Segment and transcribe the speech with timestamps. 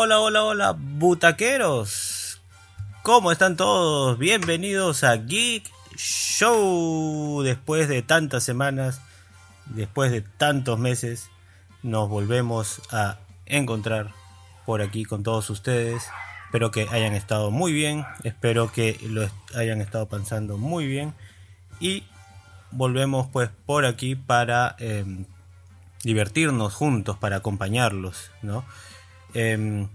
[0.00, 2.40] hola, hola, hola, butaqueros.
[3.02, 4.16] ¿Cómo están todos?
[4.16, 7.42] Bienvenidos a Geek Show.
[7.42, 9.00] Después de tantas semanas,
[9.66, 11.30] después de tantos meses,
[11.82, 14.14] nos volvemos a encontrar
[14.66, 16.06] por aquí con todos ustedes.
[16.44, 21.12] Espero que hayan estado muy bien, espero que lo hayan estado pensando muy bien
[21.80, 22.04] y
[22.70, 25.24] volvemos pues por aquí para em,
[26.04, 28.64] divertirnos juntos, para acompañarlos, ¿no?
[29.34, 29.88] Em,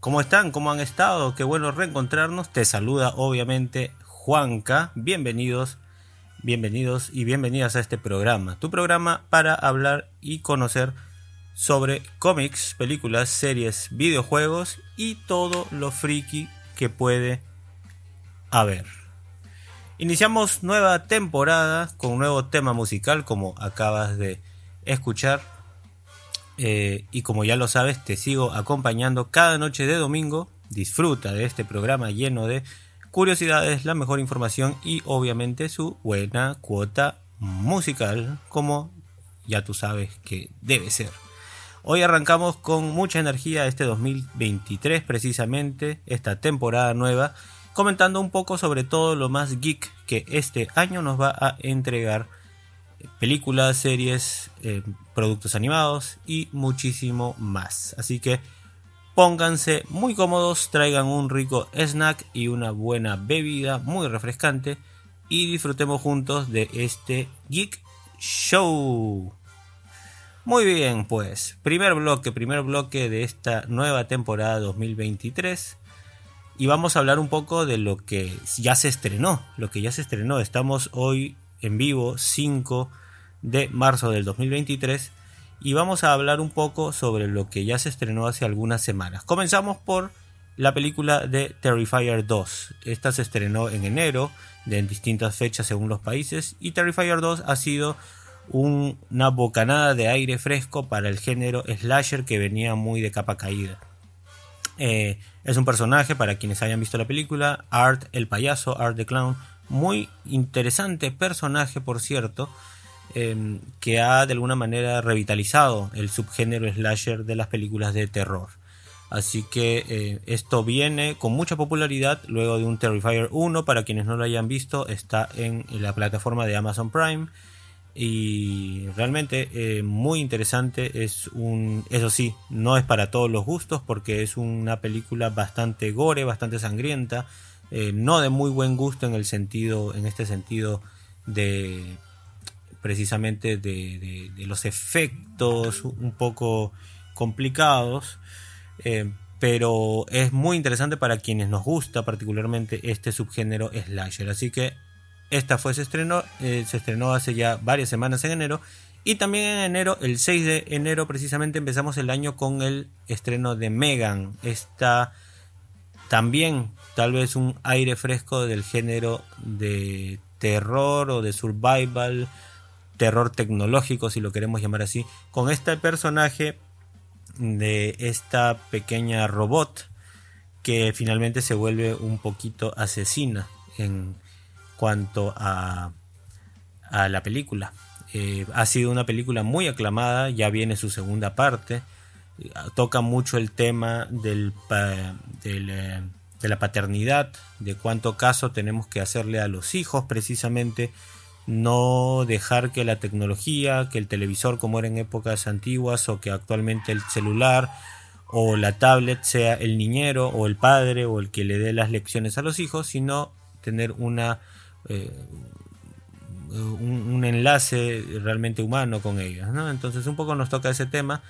[0.00, 0.50] ¿Cómo están?
[0.50, 1.34] ¿Cómo han estado?
[1.34, 2.50] Qué bueno reencontrarnos.
[2.50, 4.92] Te saluda obviamente Juanca.
[4.94, 5.78] Bienvenidos,
[6.42, 8.58] bienvenidos y bienvenidas a este programa.
[8.60, 10.92] Tu programa para hablar y conocer
[11.54, 17.40] sobre cómics, películas, series, videojuegos y todo lo friki que puede
[18.50, 18.84] haber.
[19.96, 24.42] Iniciamos nueva temporada con un nuevo tema musical como acabas de
[24.84, 25.53] escuchar.
[26.56, 30.48] Eh, y como ya lo sabes, te sigo acompañando cada noche de domingo.
[30.70, 32.62] Disfruta de este programa lleno de
[33.10, 38.90] curiosidades, la mejor información y obviamente su buena cuota musical como
[39.46, 41.10] ya tú sabes que debe ser.
[41.82, 47.34] Hoy arrancamos con mucha energía este 2023 precisamente, esta temporada nueva,
[47.72, 52.26] comentando un poco sobre todo lo más geek que este año nos va a entregar
[53.20, 54.82] películas, series, eh,
[55.14, 57.94] productos animados y muchísimo más.
[57.98, 58.40] Así que
[59.14, 64.78] pónganse muy cómodos, traigan un rico snack y una buena bebida muy refrescante
[65.28, 67.80] y disfrutemos juntos de este Geek
[68.18, 69.34] Show.
[70.44, 75.78] Muy bien, pues, primer bloque, primer bloque de esta nueva temporada 2023.
[76.58, 79.90] Y vamos a hablar un poco de lo que ya se estrenó, lo que ya
[79.90, 80.40] se estrenó.
[80.40, 82.90] Estamos hoy en vivo 5
[83.42, 85.12] de marzo del 2023
[85.60, 89.24] y vamos a hablar un poco sobre lo que ya se estrenó hace algunas semanas.
[89.24, 90.10] Comenzamos por
[90.56, 92.74] la película de Terrifier 2.
[92.84, 94.30] Esta se estrenó en enero,
[94.66, 97.96] de en distintas fechas según los países, y Terrifier 2 ha sido
[98.48, 103.80] una bocanada de aire fresco para el género slasher que venía muy de capa caída.
[104.76, 109.06] Eh, es un personaje, para quienes hayan visto la película, Art el payaso, Art the
[109.06, 109.36] Clown,
[109.68, 112.48] muy interesante personaje por cierto,
[113.14, 118.48] em, que ha de alguna manera revitalizado el subgénero slasher de las películas de terror.
[119.10, 124.06] Así que eh, esto viene con mucha popularidad luego de un Terrifier 1, para quienes
[124.06, 127.28] no lo hayan visto, está en la plataforma de Amazon Prime.
[127.94, 131.04] Y realmente eh, muy interesante.
[131.04, 135.92] Es un eso sí no es para todos los gustos porque es una película bastante
[135.92, 137.26] gore bastante sangrienta
[137.76, 140.80] eh, no de muy buen gusto en el sentido en este sentido
[141.26, 141.96] de
[142.82, 146.72] precisamente de, los efectos un poco
[147.14, 148.18] complicados
[148.84, 154.74] eh, pero es muy interesante para quienes nos gusta particularmente este subgénero slasher así que
[155.30, 158.60] esta fue, se estrenó, eh, se estrenó hace ya varias semanas en enero.
[159.02, 163.56] Y también en enero, el 6 de enero precisamente empezamos el año con el estreno
[163.56, 164.36] de Megan.
[164.44, 165.12] Esta
[166.08, 172.28] también tal vez un aire fresco del género de terror o de survival,
[172.96, 176.58] terror tecnológico si lo queremos llamar así, con este personaje
[177.38, 179.88] de esta pequeña robot
[180.62, 184.16] que finalmente se vuelve un poquito asesina en,
[184.76, 185.92] cuanto a,
[186.90, 187.72] a la película.
[188.12, 191.82] Eh, ha sido una película muy aclamada, ya viene su segunda parte,
[192.74, 194.52] toca mucho el tema del,
[195.44, 196.02] eh,
[196.44, 200.92] de la paternidad, de cuánto caso tenemos que hacerle a los hijos precisamente,
[201.46, 206.30] no dejar que la tecnología, que el televisor como era en épocas antiguas o que
[206.30, 207.70] actualmente el celular
[208.26, 211.90] o la tablet sea el niñero o el padre o el que le dé las
[211.90, 213.32] lecciones a los hijos, sino
[213.62, 214.40] tener una
[214.90, 215.10] eh,
[216.50, 219.48] un, enlace realmente humano con ellas.
[219.70, 221.22] Entonces un poco nos toca ese tema.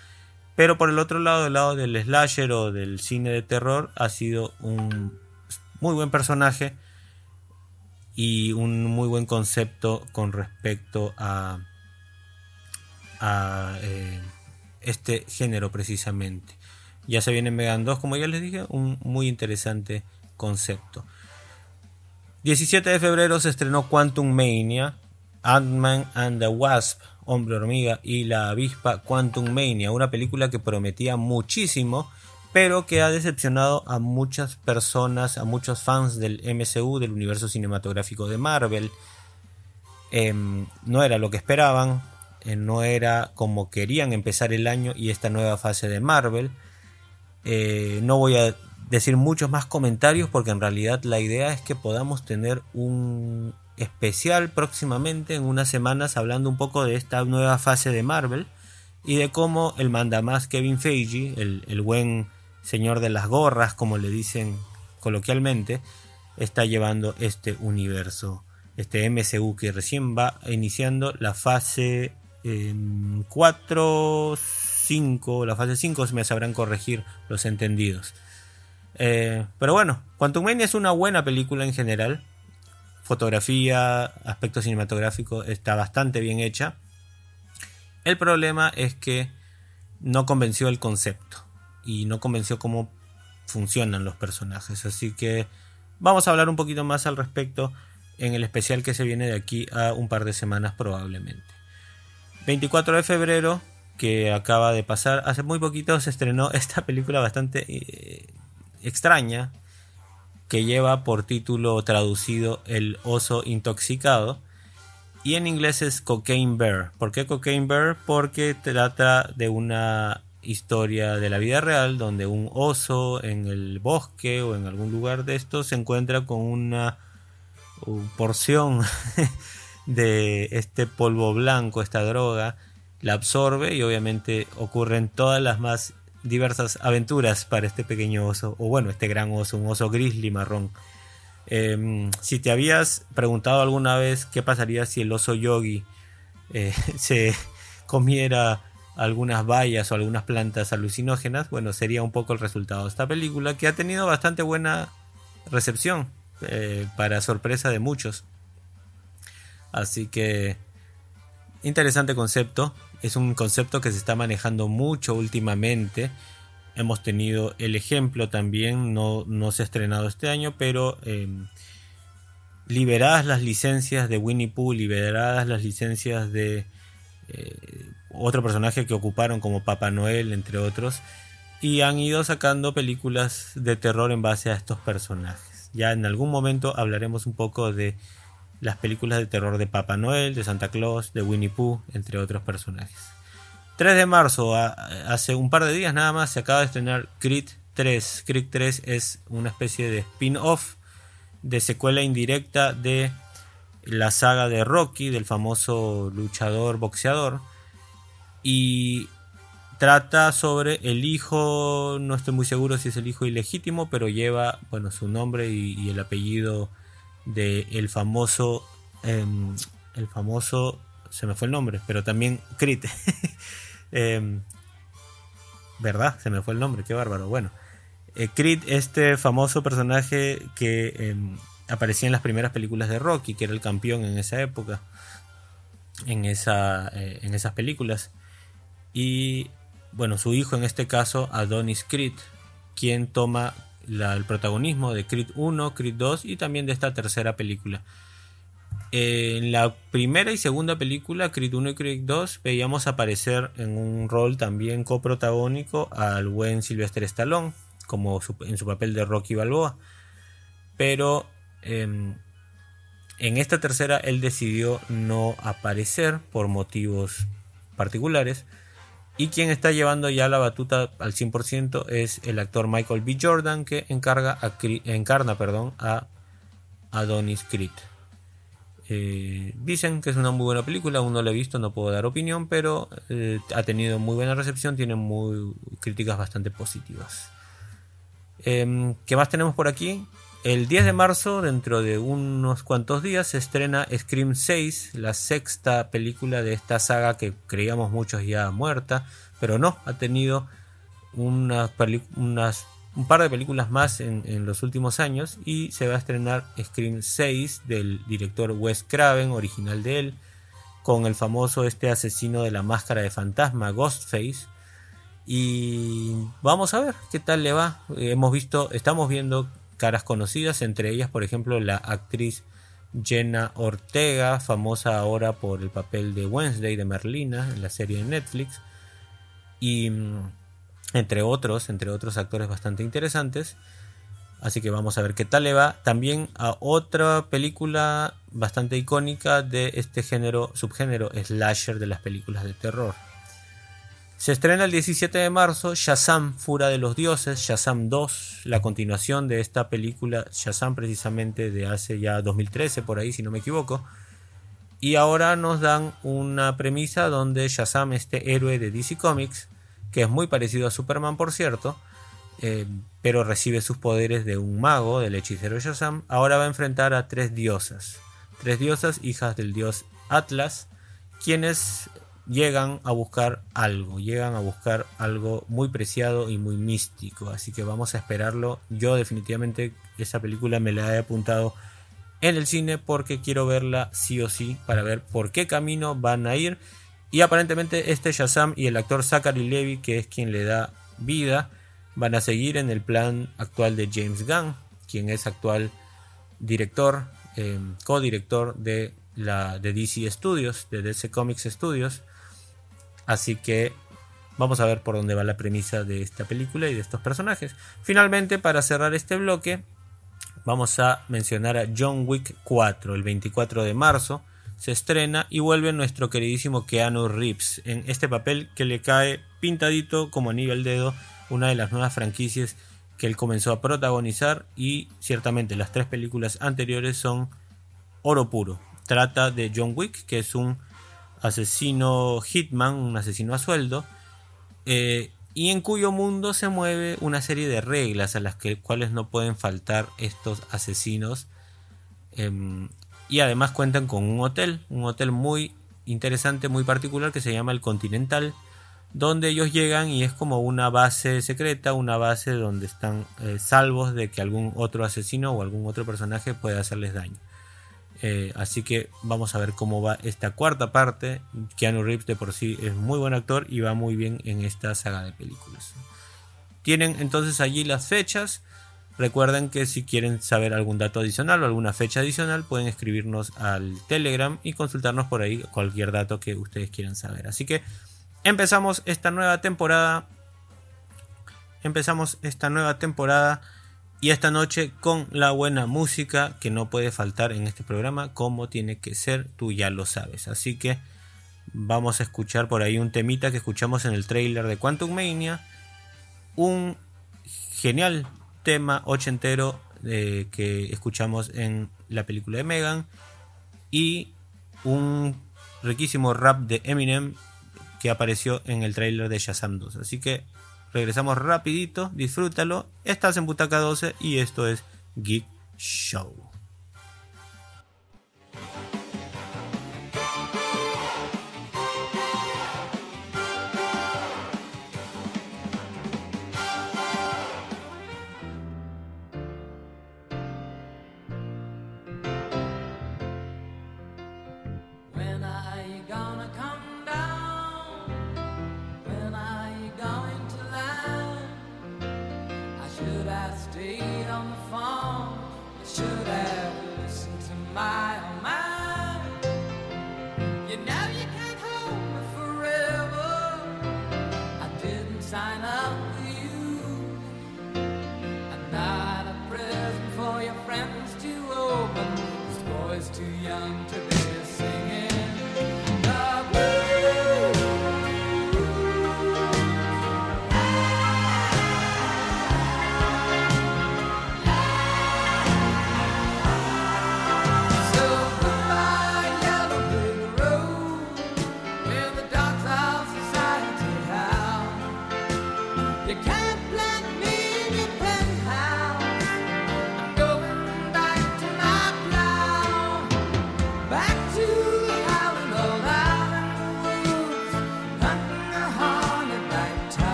[0.56, 4.08] Pero por el otro lado, del lado del slasher o del cine de terror, ha
[4.08, 5.18] sido un
[5.80, 6.76] muy buen personaje
[8.14, 11.58] y un muy buen concepto con respecto a,
[13.82, 14.20] eh,
[14.80, 16.54] este género precisamente.
[17.06, 20.04] Ya se viene Megan 2, como ya les dije, un muy interesante
[20.36, 21.04] concepto.
[22.44, 24.96] 17 de febrero se estrenó Quantum Mania,
[25.42, 31.16] Ant-Man and the Wasp, Hombre Hormiga y la Avispa Quantum Mania, una película que prometía
[31.16, 32.10] muchísimo,
[32.52, 38.28] pero que ha decepcionado a muchas personas, a muchos fans del MCU, del universo cinematográfico
[38.28, 38.90] de Marvel.
[40.10, 42.02] Em, no era lo que esperaban,
[42.42, 46.50] eh, no era como querían empezar el año y esta nueva fase de Marvel.
[47.44, 48.54] Eh, no voy a
[48.90, 54.50] decir muchos más comentarios porque en realidad la idea es que podamos tener un especial
[54.50, 58.46] próximamente en unas semanas hablando un poco de esta nueva fase de Marvel
[59.04, 62.28] y de cómo el mandamás Kevin Feige, el, el buen
[62.62, 64.56] señor de las gorras como le dicen
[65.00, 65.80] coloquialmente,
[66.36, 68.44] está llevando este universo,
[68.76, 72.12] este MCU que recién va iniciando la fase
[73.28, 78.14] 4, 5, la fase 5 me sabrán corregir los entendidos.
[78.96, 82.22] Eh, pero bueno, Quantum Mania es una buena película en general.
[83.04, 86.76] Fotografía, aspecto cinematográfico está bastante bien hecha.
[88.04, 89.30] El problema es que
[90.00, 91.44] no convenció el concepto
[91.84, 92.90] y no convenció cómo
[93.46, 94.86] funcionan los personajes.
[94.86, 95.46] Así que
[96.00, 97.72] vamos a hablar un poquito más al respecto
[98.16, 101.44] en el especial que se viene de aquí a un par de semanas probablemente.
[102.46, 103.60] 24 de febrero,
[103.98, 108.34] que acaba de pasar, hace muy poquito se estrenó esta película bastante eh,
[108.82, 109.52] extraña
[110.48, 114.38] que lleva por título traducido El oso intoxicado
[115.24, 116.92] y en inglés es Cocaine Bear.
[116.98, 117.96] ¿Por qué Cocaine Bear?
[118.04, 124.42] Porque trata de una historia de la vida real donde un oso en el bosque
[124.42, 126.98] o en algún lugar de esto se encuentra con una
[128.16, 128.82] porción
[129.86, 132.56] de este polvo blanco, esta droga,
[133.00, 135.94] la absorbe y obviamente ocurren todas las más
[136.24, 140.70] diversas aventuras para este pequeño oso, o bueno, este gran oso, un oso grizzly marrón.
[141.46, 145.84] Em, si te habías preguntado alguna vez qué pasaría si el oso yogi
[146.52, 147.34] eh, se
[147.86, 148.62] comiera
[148.96, 153.56] algunas bayas o algunas plantas alucinógenas, bueno, sería un poco el resultado de esta película
[153.56, 154.88] que ha tenido bastante buena
[155.50, 156.08] recepción
[156.42, 158.24] eh, para sorpresa de muchos.
[159.72, 160.56] Así que
[161.62, 162.72] interesante concepto,
[163.04, 166.10] es un concepto que se está manejando mucho últimamente.
[166.74, 171.46] Hemos tenido el ejemplo también, no, no se ha estrenado este año, pero em,
[172.66, 176.64] liberadas las licencias de Winnie Pooh, liberadas las licencias de
[177.28, 181.02] eh, otro personaje que ocuparon como Papá Noel, entre otros,
[181.60, 185.68] y han ido sacando películas de terror en base a estos personajes.
[185.74, 187.98] Ya en algún momento hablaremos un poco de
[188.60, 192.42] las películas de terror de Papá Noel, de Santa Claus, de Winnie Pooh, entre otros
[192.42, 192.96] personajes.
[193.76, 197.48] 3 de marzo, hace un par de días nada más, se acaba de estrenar Creed
[197.74, 198.24] 3.
[198.26, 200.76] Creed 3 es una especie de spin-off,
[201.42, 203.10] de secuela indirecta de
[203.82, 207.40] la saga de Rocky, del famoso luchador boxeador
[208.42, 209.08] y
[209.78, 214.60] trata sobre el hijo, no estoy muy seguro si es el hijo ilegítimo, pero lleva
[214.70, 216.70] bueno su nombre y, el apellido
[217.24, 218.66] de el famoso
[219.02, 219.56] em,
[219.94, 220.80] el famoso
[221.10, 222.84] se me fue el nombre, pero también Crit.
[223.96, 224.42] Em,
[225.78, 226.18] ¿Verdad?
[226.20, 227.28] Se me fue el nombre, qué bárbaro.
[227.28, 227.52] Bueno,
[228.16, 228.28] eh,
[228.66, 231.36] este famoso personaje que em,
[231.68, 234.80] aparecía en las primeras películas de Rocky, que era el campeón en esa época,
[236.06, 238.10] en, esa, eh, en esas películas
[238.92, 239.50] y
[239.92, 242.14] bueno, su hijo en este caso, Adonis Creed,
[242.74, 243.54] quien toma
[243.88, 247.82] el protagonismo de Creed 1, Creed 2 y también de esta tercera película.
[248.96, 254.08] En la primera y segunda película, Creed 1 y Creed 2, veíamos aparecer en un
[254.08, 257.52] rol también coprotagónico al buen Sylvester Stallone,
[257.86, 259.76] como en su papel de Rocky Balboa.
[260.76, 261.26] Pero
[261.62, 262.14] em,
[263.18, 267.26] en esta tercera él decidió no aparecer por motivos
[267.76, 268.46] particulares
[269.16, 273.16] y quien está llevando ya la batuta al 100% es el actor Michael B.
[273.20, 276.06] Jordan que encarga encarna perdón, a
[276.90, 277.70] Adonis Creed.
[278.88, 281.90] Eh, dicen que es una muy buena película, aún no la he visto, no puedo
[281.90, 287.30] dar opinión, pero eh, ha tenido muy buena recepción, tiene muy críticas bastante positivas.
[288.40, 290.06] Em, ¿Qué más tenemos por aquí?
[290.44, 295.90] El 10 de marzo, dentro de unos cuantos días, se estrena Scream 6, la sexta
[295.90, 299.06] película de esta saga que creíamos muchos ya muerta,
[299.40, 300.46] pero no, ha tenido
[301.14, 301.72] unas,
[302.94, 307.00] un par de películas más en, los últimos años y se va a estrenar Scream
[307.00, 310.14] 6 del director Wes Craven, original de él,
[310.82, 314.46] con el famoso este asesino de la máscara de fantasma, Ghostface.
[315.24, 317.80] Y vamos a ver qué tal le va.
[317.96, 322.44] Hemos visto, estamos viendo caras conocidas, entre ellas, por ejemplo, la actriz
[323.02, 328.04] Jenna Ortega, famosa ahora por el papel de Wednesday de Merlina en la serie de
[328.04, 328.60] Netflix,
[329.60, 330.32] y mm,
[330.92, 333.56] entre otros, entre otros actores bastante interesantes.
[334.40, 335.76] Así que vamos a ver qué tal le va.
[335.82, 342.52] También a otra película bastante icónica de este género, subgénero slasher de las películas de
[342.52, 342.94] terror.
[344.24, 349.28] Se estrena el 17 de marzo Shazam, Fura de los Dioses, Shazam 2, la continuación
[349.28, 353.84] de esta película Shazam precisamente de hace ya 2013 por ahí si no me equivoco.
[354.80, 359.48] Y ahora nos dan una premisa donde Shazam, este héroe de DC Comics,
[359.92, 361.78] que es muy parecido a Superman por cierto,
[362.40, 362.64] eh,
[363.02, 367.08] pero recibe sus poderes de un mago, del hechicero Shazam, ahora va a enfrentar a
[367.08, 367.98] tres diosas.
[368.42, 370.68] Tres diosas, hijas del dios Atlas,
[371.22, 371.90] quienes
[372.26, 377.64] llegan a buscar algo, llegan a buscar algo muy preciado y muy místico, así que
[377.64, 378.60] vamos a esperarlo.
[378.70, 381.54] Yo definitivamente esa película me la he apuntado
[382.20, 386.26] en el cine porque quiero verla sí o sí para ver por qué camino van
[386.26, 386.58] a ir.
[387.10, 391.50] Y aparentemente este Shazam y el actor Zachary Levy, que es quien le da vida,
[391.94, 394.56] van a seguir en el plan actual de James Gunn,
[394.90, 395.70] quien es actual
[396.40, 397.04] director,
[397.36, 402.02] eh, co-director de la de DC Studios, de DC Comics Studios.
[403.06, 403.72] Así que
[404.38, 407.54] vamos a ver por dónde va la premisa de esta película y de estos personajes.
[407.82, 409.62] Finalmente, para cerrar este bloque,
[410.44, 414.22] vamos a mencionar a John Wick 4, el 24 de marzo.
[414.56, 420.10] Se estrena y vuelve nuestro queridísimo Keanu Reeves en este papel que le cae pintadito
[420.10, 420.94] como anillo al dedo,
[421.28, 422.56] una de las nuevas franquicias
[422.96, 427.28] que él comenzó a protagonizar y ciertamente las tres películas anteriores son
[428.02, 428.60] oro puro.
[428.86, 430.58] Trata de John Wick, que es un
[431.24, 433.84] asesino hitman, un asesino a sueldo,
[434.66, 438.92] eh, y en cuyo mundo se mueve una serie de reglas a las que, cuales
[438.92, 441.26] no pueden faltar estos asesinos.
[442.12, 442.68] Em,
[443.08, 445.52] y además cuentan con un hotel, un hotel muy
[445.86, 448.32] interesante, muy particular que se llama el Continental,
[448.92, 453.92] donde ellos llegan y es como una base secreta, una base donde están eh, salvos
[453.92, 457.16] de que algún otro asesino o algún otro personaje pueda hacerles daño.
[458.06, 461.22] Eh, así que vamos a ver cómo va esta cuarta parte.
[461.56, 464.74] Keanu Reeves de por sí es muy buen actor y va muy bien en esta
[464.74, 465.72] saga de películas.
[466.60, 468.42] Tienen entonces allí las fechas.
[468.98, 473.74] Recuerden que si quieren saber algún dato adicional o alguna fecha adicional pueden escribirnos al
[473.88, 477.26] Telegram y consultarnos por ahí cualquier dato que ustedes quieran saber.
[477.26, 477.62] Así que
[478.22, 480.08] empezamos esta nueva temporada.
[481.62, 483.40] Empezamos esta nueva temporada
[484.04, 488.50] y esta noche con la buena música que no puede faltar en este programa, como
[488.50, 490.28] tiene que ser, tú ya lo sabes.
[490.28, 490.76] Así que
[491.54, 495.40] vamos a escuchar por ahí un temita que escuchamos en el trailer de Quantum Mania.
[496.36, 496.76] Un
[497.24, 498.06] genial
[498.42, 502.86] tema ochentero eh, que escuchamos en la película de Megan.
[503.70, 504.12] Y
[504.64, 505.16] un
[505.62, 507.14] riquísimo rap de Eminem
[507.80, 509.76] que apareció en el trailer de Shazam 2.
[509.76, 510.24] Así que
[510.74, 512.66] Regresamos rapidito, disfrútalo.
[512.82, 514.64] Estás en Butaca 12 y esto es
[514.96, 515.24] Geek
[515.56, 516.33] Show.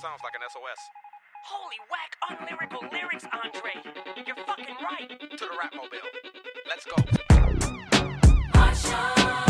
[0.00, 0.80] Sounds like an SOS.
[1.44, 3.72] Holy whack, unlyrical lyrics, Andre.
[4.26, 5.10] You're fucking right.
[5.10, 5.98] To the rap mobile.
[6.66, 6.96] Let's go.
[8.54, 9.49] Usher.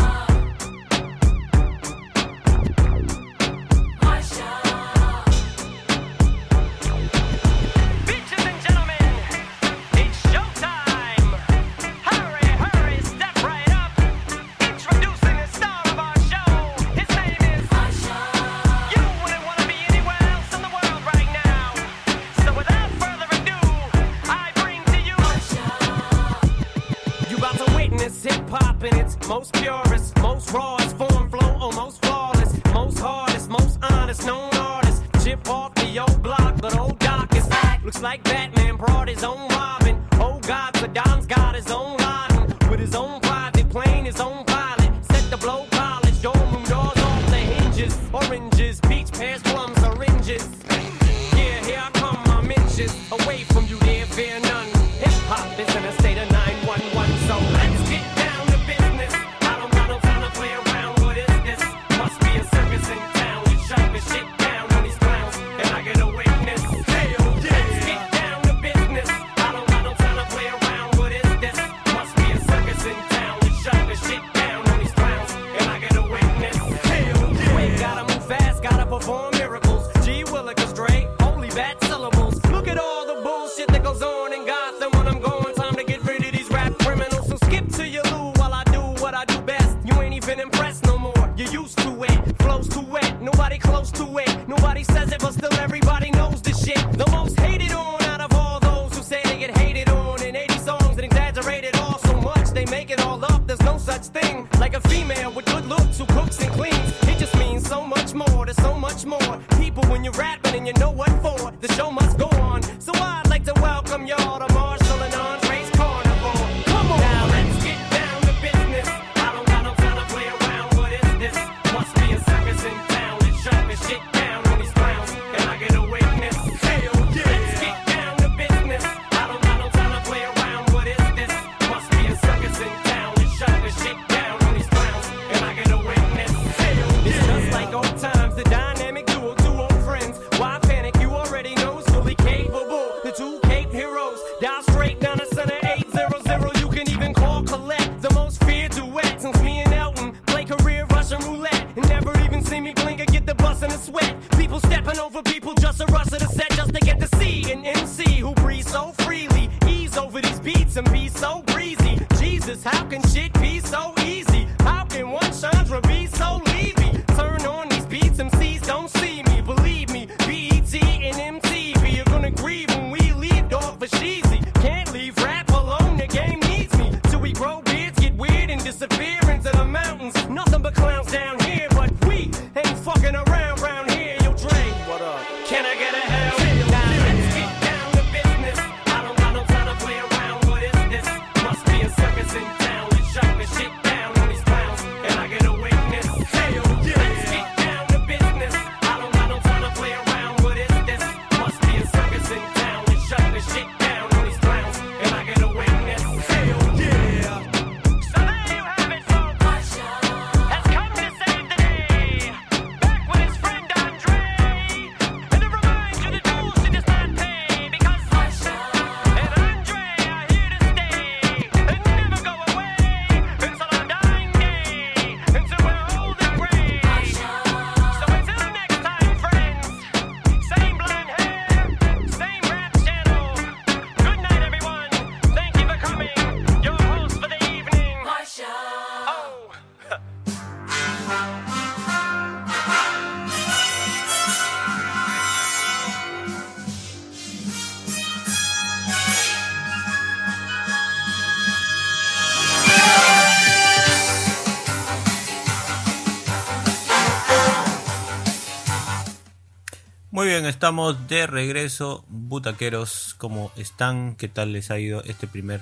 [260.47, 263.15] Estamos de regreso, butaqueros.
[263.19, 264.17] ¿Cómo están?
[264.17, 265.61] ¿Qué tal les ha ido este primer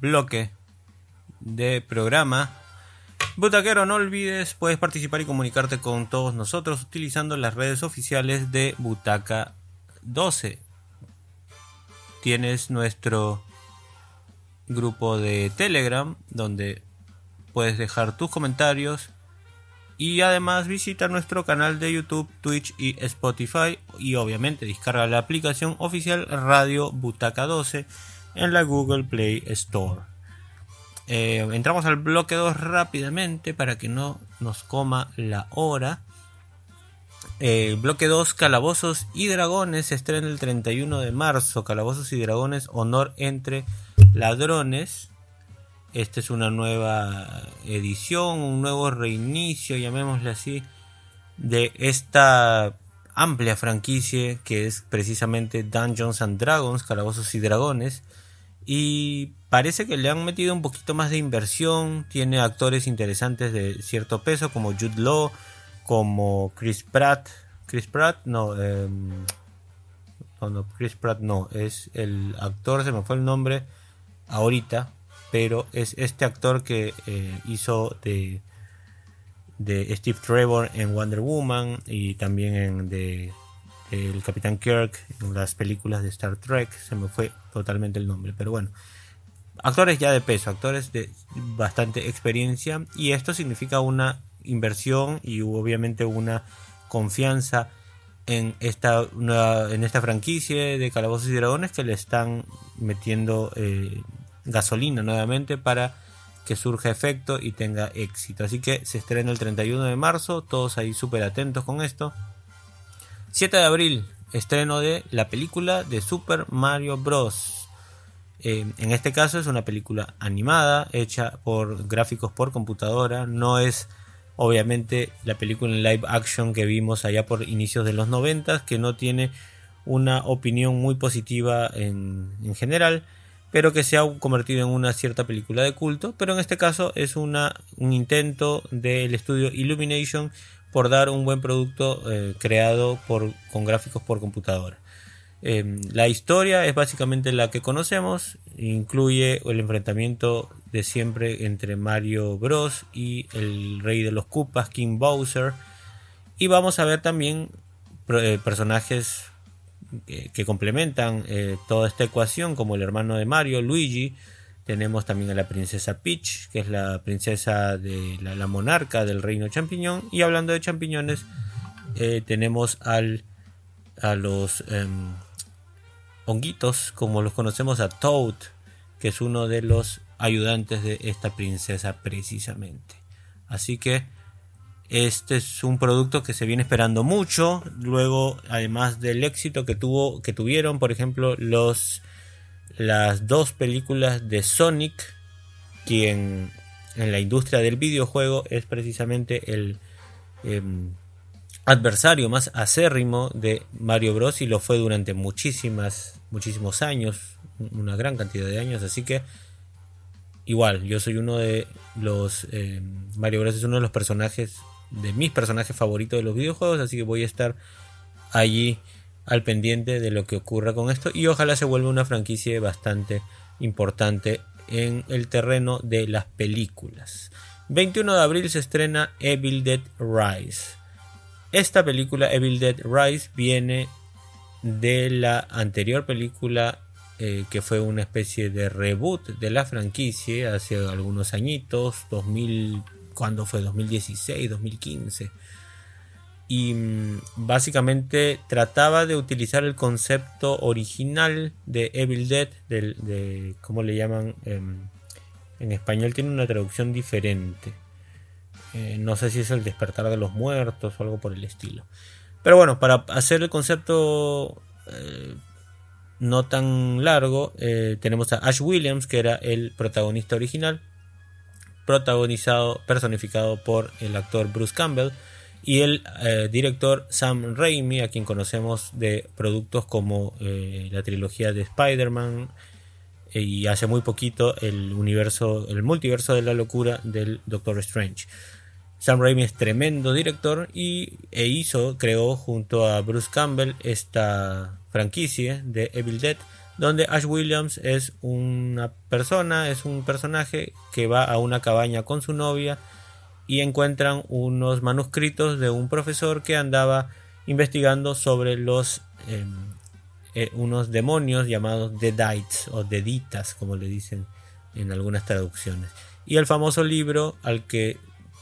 [0.00, 0.50] bloque
[1.40, 2.50] de programa?
[3.36, 8.74] Butaquero, no olvides, puedes participar y comunicarte con todos nosotros utilizando las redes oficiales de
[8.78, 9.54] Butaca
[10.02, 10.58] 12.
[12.22, 13.42] Tienes nuestro
[14.68, 16.82] grupo de Telegram donde
[17.52, 19.10] puedes dejar tus comentarios
[20.02, 23.78] y además visita nuestro canal de YouTube, Twitch y Spotify.
[24.00, 27.86] Y obviamente descarga la aplicación oficial Radio Butaca 12
[28.34, 30.00] en la Google Play Store.
[31.06, 36.00] Eh, entramos al bloque 2 rápidamente para que no nos coma la hora.
[37.38, 41.62] Eh, bloque 2, Calabozos y Dragones, se estrena el 31 de marzo.
[41.62, 43.64] Calabozos y Dragones, Honor entre
[44.14, 45.11] Ladrones.
[45.94, 50.62] Esta es una nueva edición, un nuevo reinicio, llamémosle así,
[51.36, 52.78] de esta
[53.14, 58.02] amplia franquicia que es precisamente Dungeons Dragons, Calabozos y Dragones.
[58.64, 63.74] Y parece que le han metido un poquito más de inversión, tiene actores interesantes de
[63.82, 65.30] cierto peso como Jude Law,
[65.84, 67.28] como Chris Pratt.
[67.66, 68.88] Chris Pratt, no, eh,
[70.40, 73.64] no, no, Chris Pratt no, es el actor, se me fue el nombre
[74.28, 74.92] ahorita,
[75.32, 78.42] pero es este actor que eh, hizo de,
[79.58, 83.32] de Steve Trevor en Wonder Woman y también en de,
[83.90, 84.92] el Capitán Kirk
[85.22, 88.70] en las películas de Star Trek, se me fue totalmente el nombre, pero bueno,
[89.62, 96.04] actores ya de peso, actores de bastante experiencia y esto significa una inversión y obviamente
[96.04, 96.44] una
[96.88, 97.70] confianza
[98.26, 102.44] en esta nueva, en esta franquicia de Calabozos y Dragones que le están
[102.76, 104.02] metiendo eh,
[104.44, 105.94] gasolina nuevamente para
[106.46, 108.44] que surja efecto y tenga éxito.
[108.44, 112.12] Así que se estrena el 31 de marzo, todos ahí súper atentos con esto.
[113.30, 117.68] 7 de abril, estreno de la película de Super Mario Bros.
[118.40, 123.88] Eh, en este caso es una película animada, hecha por gráficos por computadora, no es
[124.34, 128.78] obviamente la película en live action que vimos allá por inicios de los 90, que
[128.78, 129.30] no tiene
[129.84, 133.04] una opinión muy positiva en, en general
[133.52, 136.90] pero que se ha convertido en una cierta película de culto, pero en este caso
[136.96, 140.32] es una, un intento del estudio Illumination
[140.72, 144.78] por dar un buen producto eh, creado por, con gráficos por computadora.
[145.42, 152.38] Em, la historia es básicamente la que conocemos, incluye el enfrentamiento de siempre entre Mario
[152.38, 155.52] Bros y el rey de los Koopas, King Bowser,
[156.38, 157.50] y vamos a ver también
[158.08, 159.31] eh, personajes
[160.06, 164.14] que, complementan eh, toda esta ecuación, como el hermano de Mario, Luigi,
[164.64, 169.48] tenemos también a la princesa Peach, que es la princesa de la, monarca del reino
[169.48, 170.04] champiñón.
[170.12, 171.24] Y hablando de champiñones,
[171.96, 173.24] eh, tenemos al,
[174.00, 175.14] a los em,
[176.26, 178.34] honguitos, como los conocemos a Toad,
[179.00, 182.94] que es uno de los ayudantes de esta princesa precisamente.
[183.48, 184.06] Así que
[184.92, 187.64] este es un producto que se viene esperando mucho.
[187.80, 192.02] Luego, además del éxito que tuvo, que tuvieron, por ejemplo, los
[192.76, 194.92] las dos películas de Sonic,
[195.86, 196.50] quien
[196.96, 199.78] en la industria del videojuego es precisamente el
[200.44, 200.94] em,
[201.64, 204.42] adversario más acérrimo de Mario Bros.
[204.42, 209.22] y lo fue durante muchísimas, muchísimos años, una gran cantidad de años, así que
[210.44, 211.66] igual, yo soy uno de
[212.00, 212.46] los...
[212.52, 213.56] Em, Mario Bros.
[213.56, 214.56] es uno de los personajes,
[214.92, 217.56] de mis personajes favoritos de los videojuegos, así que voy a estar
[218.32, 218.78] allí
[219.24, 223.22] al pendiente de lo que ocurra con esto y ojalá se vuelva una franquicia bastante
[223.60, 227.30] importante en el terreno de las películas.
[227.68, 230.74] 21 de abril se estrena Evil Dead Rise.
[231.52, 233.88] Esta película Evil Dead Rise viene
[234.62, 236.78] de la anterior película
[237.18, 243.46] eh, que fue una especie de reboot de la franquicia hace algunos añitos, 2000, cuando
[243.46, 245.30] fue 2016, 2015
[246.52, 253.96] y mm, básicamente trataba de utilizar el concepto original de Evil Dead, de, ¿cómo le
[253.96, 254.34] llaman?
[254.44, 254.88] Em,
[255.60, 257.72] en español tiene una traducción diferente.
[258.74, 261.86] Eh, no sé si es el despertar de los muertos o algo por el estilo.
[262.42, 265.34] Pero bueno, para hacer el concepto eh,
[266.20, 270.82] no tan largo, eh, tenemos a Ash Williams, que era el protagonista original,
[271.86, 275.10] protagonizado, personificado por el actor Bruce Campbell
[275.62, 281.52] y el eh, director Sam Raimi, a quien conocemos de productos como eh, la trilogía
[281.52, 282.50] de Spider-Man
[283.32, 288.26] eh, y hace muy poquito el universo, el multiverso de la locura del Doctor Strange.
[288.98, 295.60] Sam Raimi es tremendo director y e hizo, creó junto a Bruce Campbell esta franquicia
[295.64, 296.36] de Evil Dead,
[296.78, 302.22] donde Ash Williams es una persona, es un personaje que va a una cabaña con
[302.22, 302.78] su novia
[303.46, 307.10] y encuentran unos manuscritos de un profesor que andaba
[307.46, 309.52] investigando sobre los em,
[310.34, 314.26] eh, unos demonios llamados Deadites o Deditas como le dicen
[314.74, 315.90] en algunas traducciones.
[316.24, 317.98] Y el famoso libro al que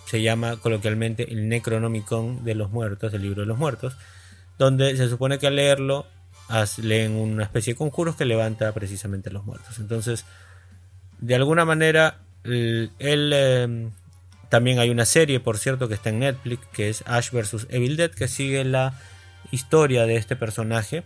[0.07, 3.97] se llama coloquialmente el Necronomicon de los muertos el libro de los muertos
[4.59, 6.07] donde se supone que al leerlo
[6.79, 10.25] leen una especie de conjuros que levanta precisamente a los muertos entonces
[11.21, 13.91] de alguna manera el, em,
[14.49, 17.69] también hay una serie, por cierto, que está en Netflix, que es Ash vs.
[17.71, 18.95] Evil Dead, que sigue la
[19.51, 21.05] historia de este personaje.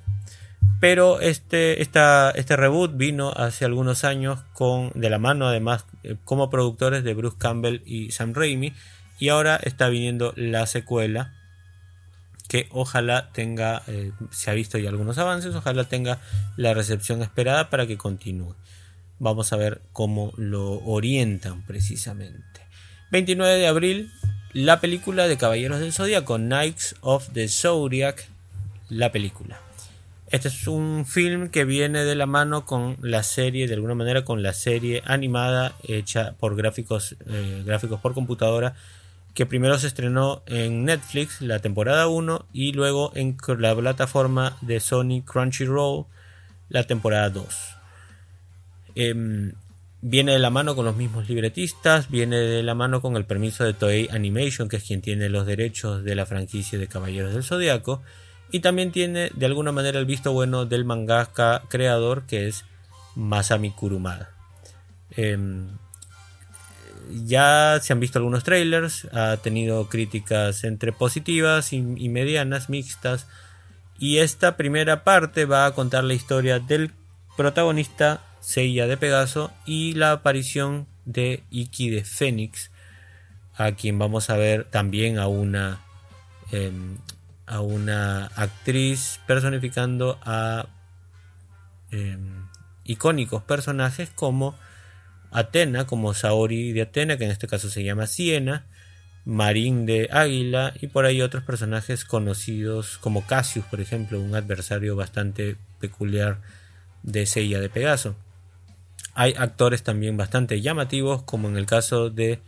[0.80, 6.50] Pero este, este reboot vino hace algunos años con, de la mano, además, eh, como
[6.50, 8.72] productores de Bruce Campbell y Sam Raimi.
[9.18, 11.34] Y ahora está viniendo la secuela,
[12.54, 16.20] que ojalá tenga, eh, se ha visto ya algunos avances, ojalá tenga
[16.56, 18.54] la recepción esperada para que continúe.
[19.18, 22.60] Vamos a ver cómo lo orientan precisamente.
[23.10, 24.12] 29 de abril,
[24.52, 28.24] la película de Caballeros del Zodíaco, Knights of the Zodiac,
[28.88, 29.58] la película.
[30.30, 34.24] Este es un film que viene de la mano con la serie, de alguna manera
[34.24, 38.76] con la serie animada hecha por gráficos, eh, gráficos por computadora,
[39.34, 44.80] que primero se estrenó en Netflix la temporada 1 y luego en la plataforma de
[44.80, 46.06] Sony Crunchyroll
[46.68, 47.74] la temporada 2
[50.06, 53.64] viene de la mano con los mismos libretistas, viene de la mano con el permiso
[53.64, 57.42] de Toei Animation, que es quien tiene los derechos de la franquicia de Caballeros del
[57.42, 58.02] Zodiaco,
[58.52, 62.66] y también tiene de alguna manera el visto bueno del mangaka creador que es
[63.16, 64.34] Masami Kurumada.
[65.10, 65.78] Em,
[67.24, 73.26] ya se han visto algunos trailers, ha tenido críticas entre positivas y medianas, mixtas,
[73.98, 76.90] y esta primera parte va a contar la historia del
[77.36, 82.70] protagonista Seiya de Pegaso y la aparición de Iki de Fénix,
[83.56, 85.80] a quien vamos a ver también a una,
[86.50, 86.98] em,
[87.46, 90.66] a una actriz personificando a
[91.90, 92.48] em,
[92.84, 94.56] icónicos personajes como
[95.34, 98.66] Atena como Saori de Atena, que en este caso se llama Siena,
[99.24, 104.94] Marín de Águila y por ahí otros personajes conocidos como Cassius, por ejemplo, un adversario
[104.94, 106.38] bastante peculiar
[107.02, 108.14] de Seiya de Pegaso.
[109.14, 112.40] Hay actores también bastante llamativos, como en el caso de,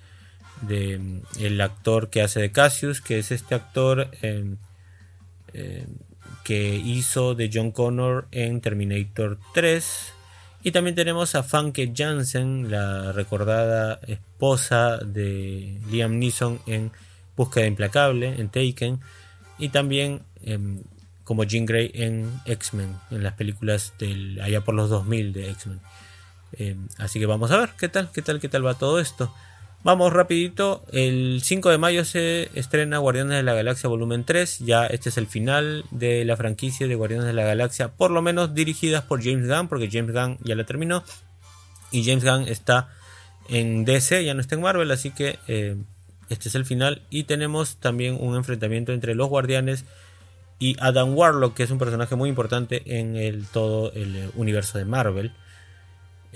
[1.41, 4.59] el actor que hace de Cassius, que es este actor em,
[5.53, 5.87] em,
[6.45, 10.13] que hizo de John Connor en Terminator 3.
[10.67, 16.91] Y también tenemos a Funke Jansen, la recordada esposa de Liam Neeson en
[17.37, 18.99] Búsqueda Implacable, en Taken.
[19.59, 20.83] Y también em,
[21.23, 25.81] como Jean Grey en X-Men, en las películas del, allá por los 2000 de X-Men.
[26.55, 29.33] Em, así que vamos a ver qué tal, qué tal, qué tal va todo esto.
[29.87, 34.85] Vamos rapidito, el 5 de mayo se estrena Guardianes de la Galaxia volumen 3, ya
[34.85, 38.53] este es el final de la franquicia de Guardianes de la Galaxia, por lo menos
[38.53, 41.05] dirigidas por James Gunn, porque James Gunn ya la terminó,
[41.93, 42.89] y James Gunn está
[43.49, 45.77] en DC, ya no está en Marvel, así que eh,
[46.31, 49.85] este es el final, y tenemos también un enfrentamiento entre los Guardianes
[50.59, 55.31] y Adam Warlock, que es un personaje muy importante en todo el universo de Marvel.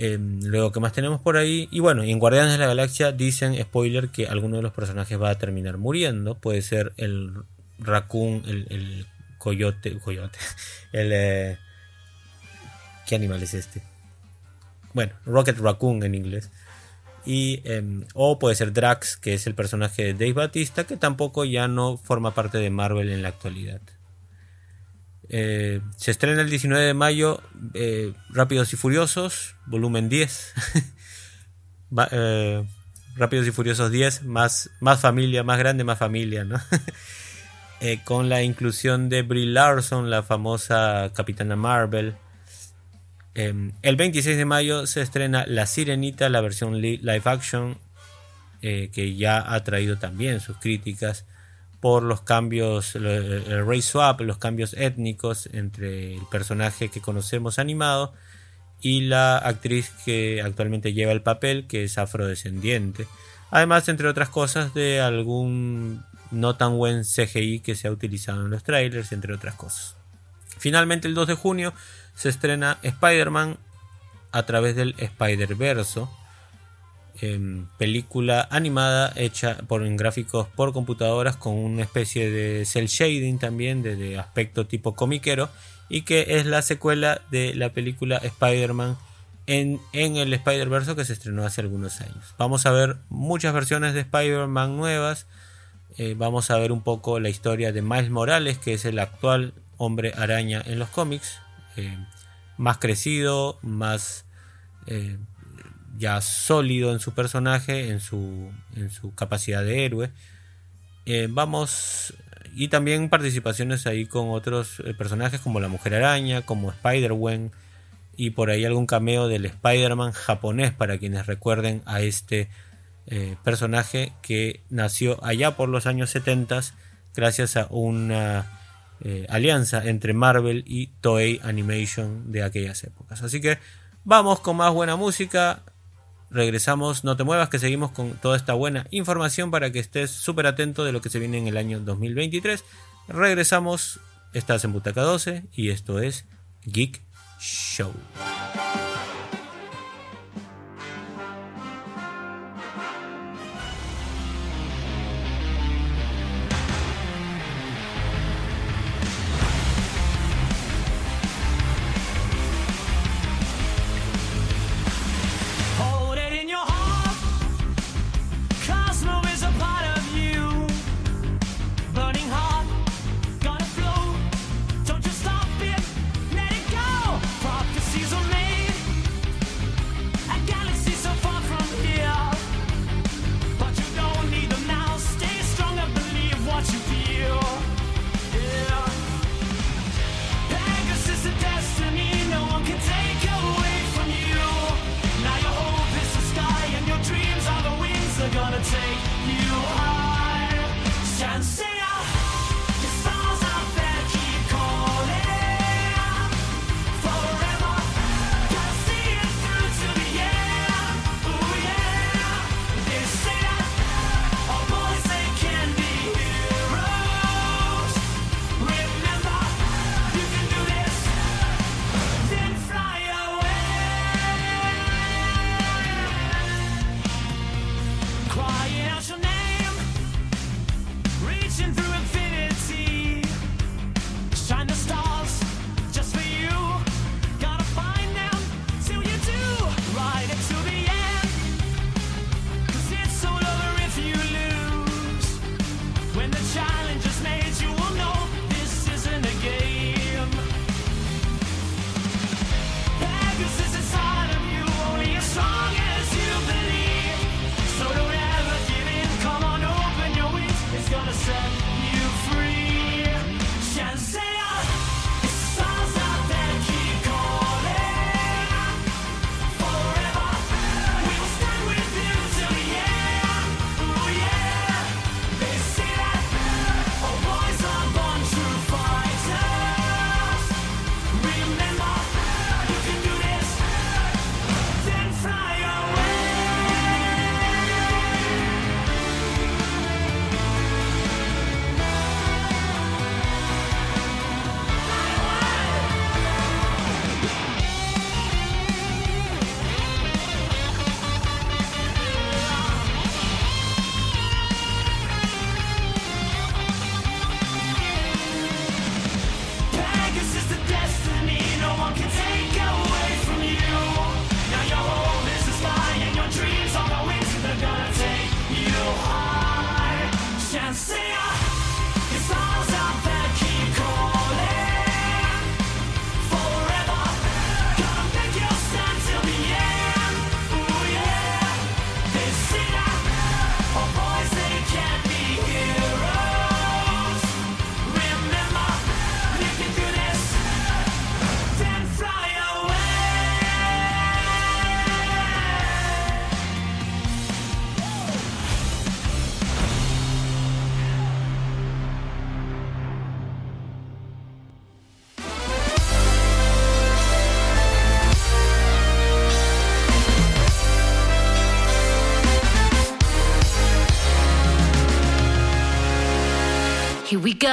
[0.03, 1.68] Em, luego, ¿qué más tenemos por ahí?
[1.70, 5.28] Y bueno, en Guardianes de la Galaxia dicen, spoiler, que alguno de los personajes va
[5.28, 6.38] a terminar muriendo.
[6.38, 7.34] Puede ser el
[7.78, 10.38] raccoon, el, coyote, coyote,
[10.92, 11.11] el...
[11.12, 11.59] Eh,
[13.07, 13.82] ¿Qué animal es este?
[14.94, 16.51] Bueno, Rocket Raccoon en inglés.
[17.26, 21.44] Y, em, o puede ser Drax, que es el personaje de Dave Batista, que tampoco
[21.44, 23.82] ya no forma parte de Marvel en la actualidad.
[25.33, 27.41] Eh, se estrena el 19 de mayo
[27.74, 30.55] eh, Rápidos y Furiosos, volumen 10.
[32.12, 32.64] Eh,
[33.16, 36.61] Rápidos y Furiosos 10, más, más familia, más grande, más familia, ¿no?
[38.05, 42.14] con la inclusión de Brie Larson, la famosa Capitana Marvel.
[43.35, 47.78] el 26 de mayo se estrena La Sirenita, la versión live action,
[48.61, 51.26] que ya ha traído también sus críticas
[51.81, 58.12] por los cambios, el race swap, los cambios étnicos entre el personaje que conocemos animado
[58.83, 63.07] y la actriz que actualmente lleva el papel, que es afrodescendiente.
[63.51, 68.51] Además, entre otras cosas, de algún no tan buen CGI que se ha utilizado en
[68.51, 69.97] los trailers, entre otras cosas.
[70.59, 71.72] Finalmente, el 2 de junio
[72.14, 73.57] se estrena Spider-Man
[74.33, 76.11] a través del Spider-Verso
[77.23, 83.39] Em, película animada hecha por en gráficos por computadoras con una especie de cel shading
[83.39, 85.51] también de, aspecto tipo comiquero
[85.91, 88.97] y que es la secuela de la película Spider-Man
[89.47, 92.25] en, el Spider-Verse que se estrenó hace algunos años.
[92.39, 95.27] Vamos a ver muchas versiones de Spider-Man nuevas.
[95.99, 99.53] Eh, vamos a ver un poco la historia de Miles Morales, que es el actual
[99.77, 101.39] hombre araña en los cómics.
[101.77, 101.99] Eh,
[102.57, 104.25] más crecido, más
[104.87, 105.18] eh,
[105.99, 110.11] ya sólido en su personaje, en su, en su capacidad de héroe.
[111.07, 112.14] Eh, vamos,
[112.55, 117.53] y también participaciones ahí con otros eh, personajes como la Mujer Araña, como Spider-Gwen,
[118.16, 122.51] y por ahí algún cameo del Spider-Man japonés para quienes recuerden a este
[123.07, 126.61] eh, personaje que nació allá por los años 70
[127.14, 128.57] gracias a una
[129.30, 133.22] alianza entre Marvel y Toei Animation de aquellas épocas.
[133.22, 133.59] Así que
[134.05, 135.62] vamos con más buena música.
[136.31, 140.47] Regresamos, no te muevas, que seguimos con toda esta buena información para que estés súper
[140.47, 142.64] atento de lo que se viene en el año 2023.
[143.09, 143.99] Regresamos,
[144.33, 146.26] estás en Butaca 12 y esto es
[146.64, 147.03] Geek
[147.41, 147.93] Show.
[367.41, 367.49] Go,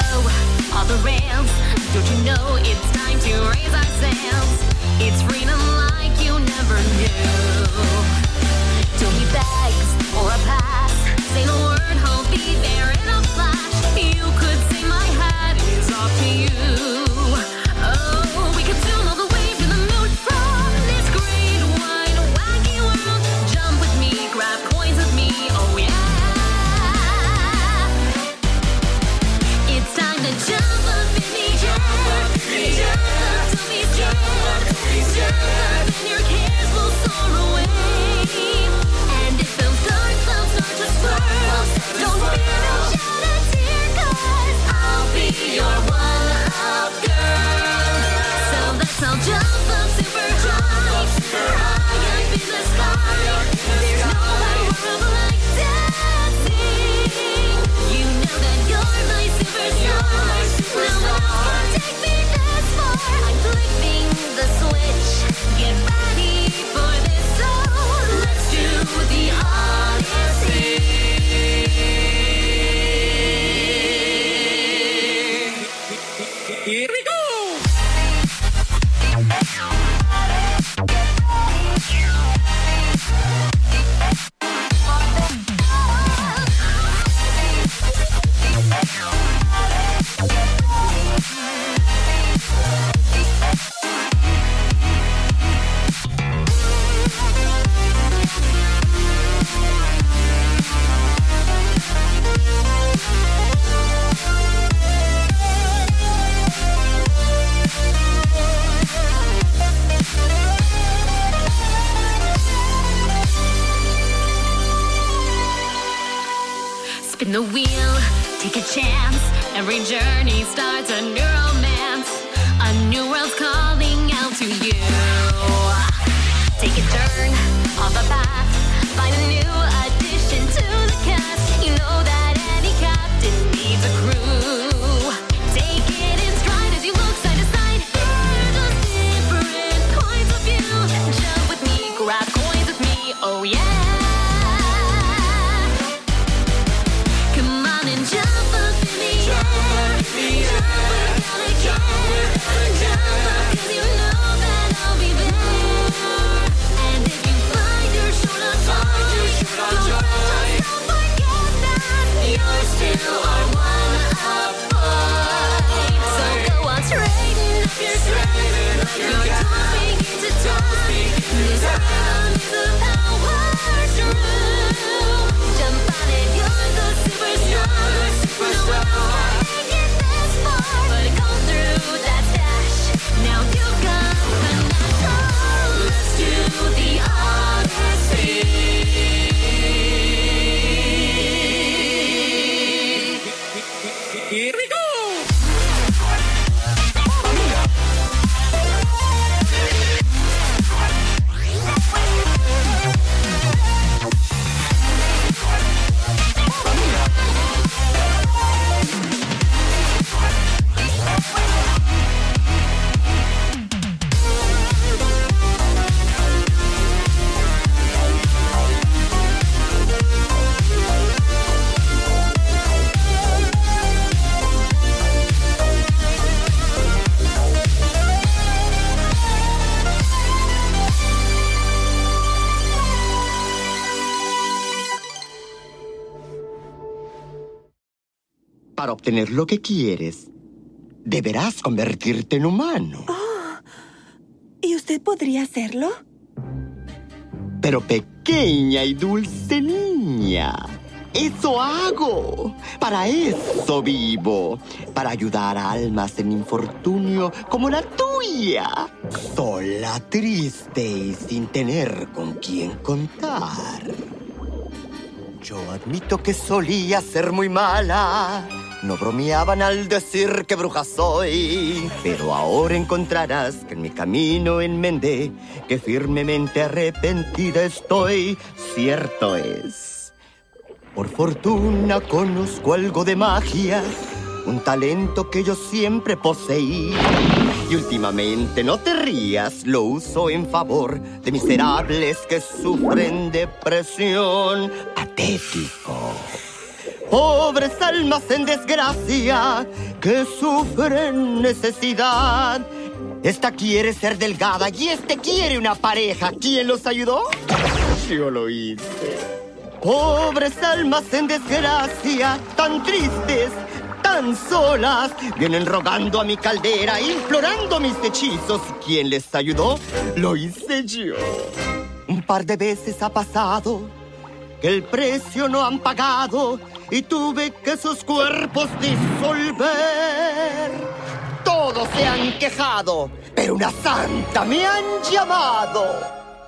[0.76, 1.50] all the rails.
[1.94, 4.60] Don't you know it's time to raise our sails?
[5.00, 7.67] It's freedom like you never knew.
[117.18, 117.94] Spin the wheel,
[118.38, 119.18] take a chance.
[119.56, 122.12] Every journey starts a new romance.
[122.62, 124.78] A new world's calling out to you.
[126.60, 127.34] Take a turn
[127.82, 128.50] off the path.
[128.96, 129.52] Find a new
[129.82, 131.66] addition to the cast.
[131.66, 134.17] You know that any captain needs a crew.
[239.08, 240.28] Obtener lo que quieres,
[241.06, 243.06] deberás convertirte en humano.
[244.62, 245.88] ¿Y usted podría hacerlo?
[247.62, 250.54] Pero pequeña y dulce niña,
[251.14, 252.54] eso hago.
[252.82, 254.60] Para eso vivo.
[254.94, 258.90] Para ayudar a almas en infortunio como la tuya.
[259.38, 263.84] Sola, triste y sin tener con quién contar.
[265.42, 268.67] Yo admito que solía ser muy mala.
[268.84, 271.90] No bromeaban al decir que bruja soy.
[272.04, 275.32] Pero ahora encontrarás que en mi camino enmendé,
[275.68, 278.38] que firmemente arrepentida estoy.
[278.76, 280.14] Cierto es.
[280.94, 283.84] Por fortuna conozco algo de magia,
[284.46, 286.94] un talento que yo siempre poseí.
[287.70, 294.72] Y últimamente, no te rías, lo uso en favor de miserables que sufren depresión.
[294.96, 296.14] Patético.
[297.10, 299.68] Pobres almas en desgracia
[300.02, 302.66] que sufren necesidad.
[303.24, 306.32] Esta quiere ser delgada y este quiere una pareja.
[306.40, 307.24] ¿Quién los ayudó?
[308.10, 309.18] Yo lo hice.
[309.82, 313.52] Pobres almas en desgracia, tan tristes,
[314.02, 318.62] tan solas, vienen rogando a mi caldera, implorando mis hechizos.
[318.86, 319.78] ¿Quién les ayudó?
[320.16, 321.16] Lo hice yo.
[322.08, 323.82] Un par de veces ha pasado
[324.62, 329.68] que el precio no han pagado y tuve que sus cuerpos disolver.
[331.44, 335.86] Todos se han quejado, pero una santa me han llamado.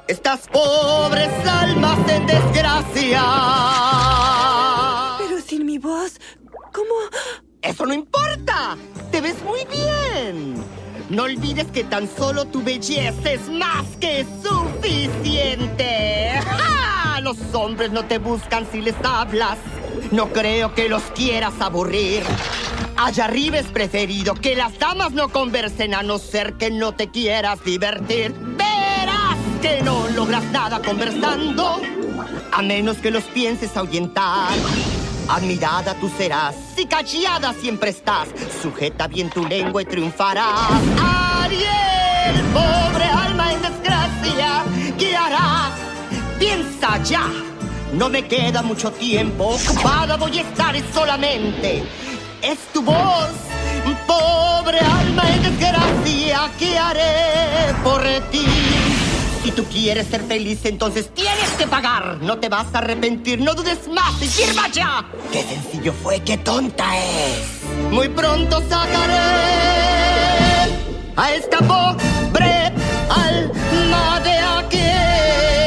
[0.07, 3.23] Estas pobres almas en desgracia.
[5.19, 6.19] Pero sin mi voz,
[6.73, 6.95] ¿cómo?
[7.61, 8.75] Eso no importa.
[9.11, 10.55] Te ves muy bien.
[11.09, 16.39] No olvides que tan solo tu belleza es más que suficiente.
[16.43, 16.95] ¡Ja!
[17.21, 19.57] Los hombres no te buscan si les hablas.
[20.11, 22.23] No creo que los quieras aburrir.
[22.95, 27.09] Allá arriba es preferido que las damas no conversen a no ser que no te
[27.09, 28.33] quieras divertir.
[28.57, 31.81] Verás que no logras nada conversando,
[32.51, 34.53] a menos que los pienses ahuyentar.
[35.27, 38.29] Admirada tú serás, si callada siempre estás.
[38.61, 40.81] Sujeta bien tu lengua y triunfarás.
[41.43, 44.63] Ariel, pobre alma en desgracia,
[44.97, 45.88] ¿qué harás?
[46.39, 47.27] Piensa ya.
[47.93, 51.83] No me queda mucho tiempo, ocupada voy a estar solamente.
[52.41, 53.29] Es tu voz,
[54.07, 58.45] pobre alma en desgracia, ¿qué haré por ti?
[59.43, 62.17] Si tú quieres ser feliz, entonces tienes que pagar.
[62.21, 65.05] No te vas a arrepentir, no dudes más y firma ya.
[65.31, 67.91] Qué sencillo fue, qué tonta es.
[67.91, 69.17] Muy pronto sacaré
[71.15, 72.71] a esta pobre
[73.09, 75.58] alma de aquí.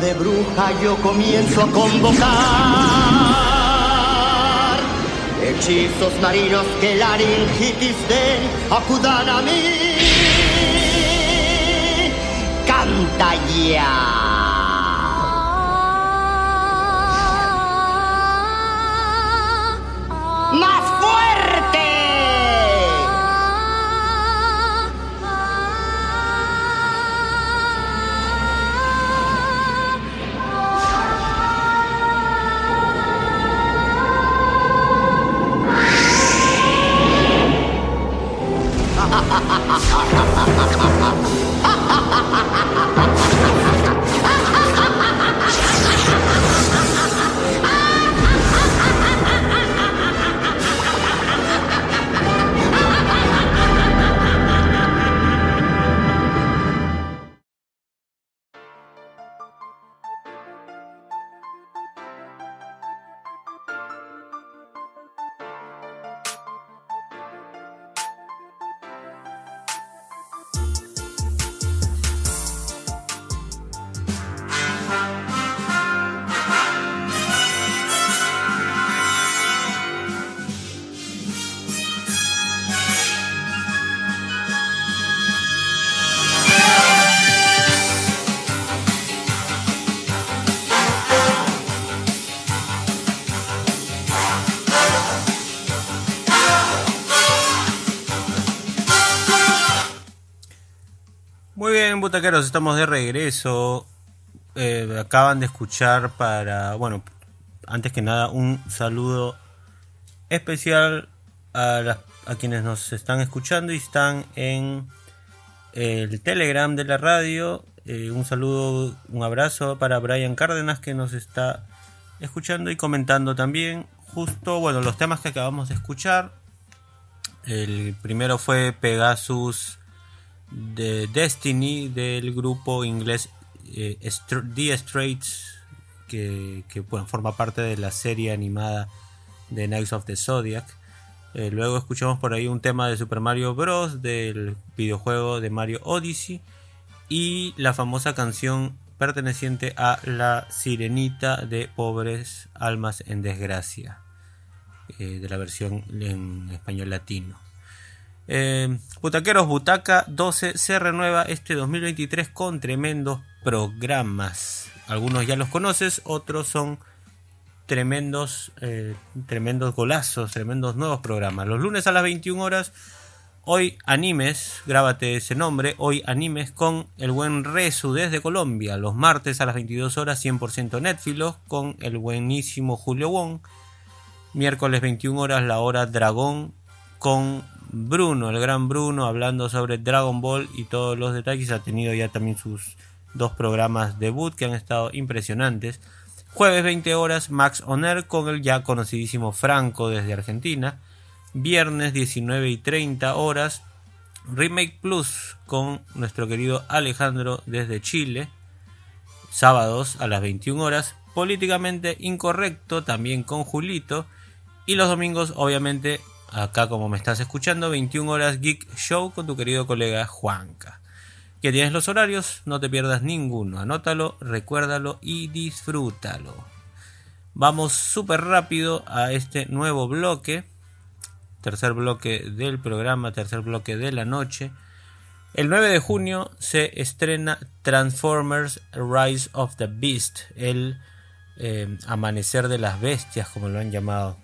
[0.00, 2.28] De bruja yo comienzo a convocar.
[5.42, 8.40] Hechizos marinos que laringitis den
[8.70, 9.60] acudan a mí.
[12.66, 14.41] Canta ya
[39.48, 41.41] ハハハハハ
[102.12, 103.86] Butaqueros, estamos de regreso.
[104.54, 107.02] Eh, acaban de escuchar para, bueno,
[107.66, 109.34] antes que nada, un saludo
[110.28, 111.08] especial
[111.54, 114.88] a, las- a quienes nos están escuchando y están en
[115.72, 117.64] el Telegram de la radio.
[117.86, 121.64] Eh, un saludo, un abrazo para Brian Cárdenas que nos está
[122.20, 123.86] escuchando y comentando también.
[124.12, 126.32] Justo, bueno, los temas que acabamos de escuchar.
[127.46, 129.78] El primero fue Pegasus
[130.52, 133.28] de Destiny del grupo inglés
[133.74, 133.98] eh,
[134.54, 135.52] The Straits
[136.08, 138.88] que, que, bueno, forma parte de la serie animada
[139.50, 140.66] de Knights of the Zodiac.
[141.34, 144.02] Eh, luego escuchamos por ahí un tema de Super Mario Bros.
[144.02, 146.42] del videojuego de Mario Odyssey
[147.08, 153.98] y la famosa canción perteneciente a la Sirenita de Pobres Almas en Desgracia
[154.98, 157.38] eh, de la versión en español latino.
[158.34, 164.70] Eh, Butaqueros Butaca 12 se renueva este 2023 con tremendos programas.
[164.86, 166.78] Algunos ya los conoces, otros son
[167.66, 168.94] tremendos, eh,
[169.26, 171.46] tremendos golazos, tremendos nuevos programas.
[171.46, 172.72] Los lunes a las 21 horas
[173.44, 179.40] Hoy animes, grábate ese nombre, hoy animes con el buen Resu desde Colombia, los martes
[179.40, 183.40] a las 22 horas 100% Netflix con el buenísimo Julio Wong,
[184.32, 186.54] miércoles 21 horas la hora Dragón
[187.00, 187.42] con
[187.72, 192.08] Bruno, el gran Bruno, hablando sobre Dragon Ball y todos los detalles, ha tenido ya
[192.08, 192.76] también sus
[193.14, 195.80] dos programas debut que han estado impresionantes.
[196.34, 200.80] Jueves 20 horas Max Oner con el ya conocidísimo Franco desde Argentina.
[201.32, 203.62] Viernes 19 y 30 horas
[204.30, 208.28] Remake Plus con nuestro querido Alejandro desde Chile.
[209.30, 214.04] Sábados a las 21 horas Políticamente Incorrecto también con Julito.
[214.66, 216.00] Y los domingos obviamente
[216.32, 220.80] acá como me estás escuchando 21 horas Geek Show con tu querido colega Juanca.
[221.40, 223.58] Que tienes los horarios, no te pierdas ninguno.
[223.58, 226.34] Anótalo, recuérdalo y disfrútalo.
[227.34, 230.44] Vamos súper rápido a este nuevo bloque.
[231.40, 234.52] Tercer bloque del programa, tercer bloque de la noche.
[235.34, 240.78] El 9 de junio se estrena Transformers Rise of the Beast, el
[241.38, 244.18] eh, amanecer de las bestias, como lo han llamado.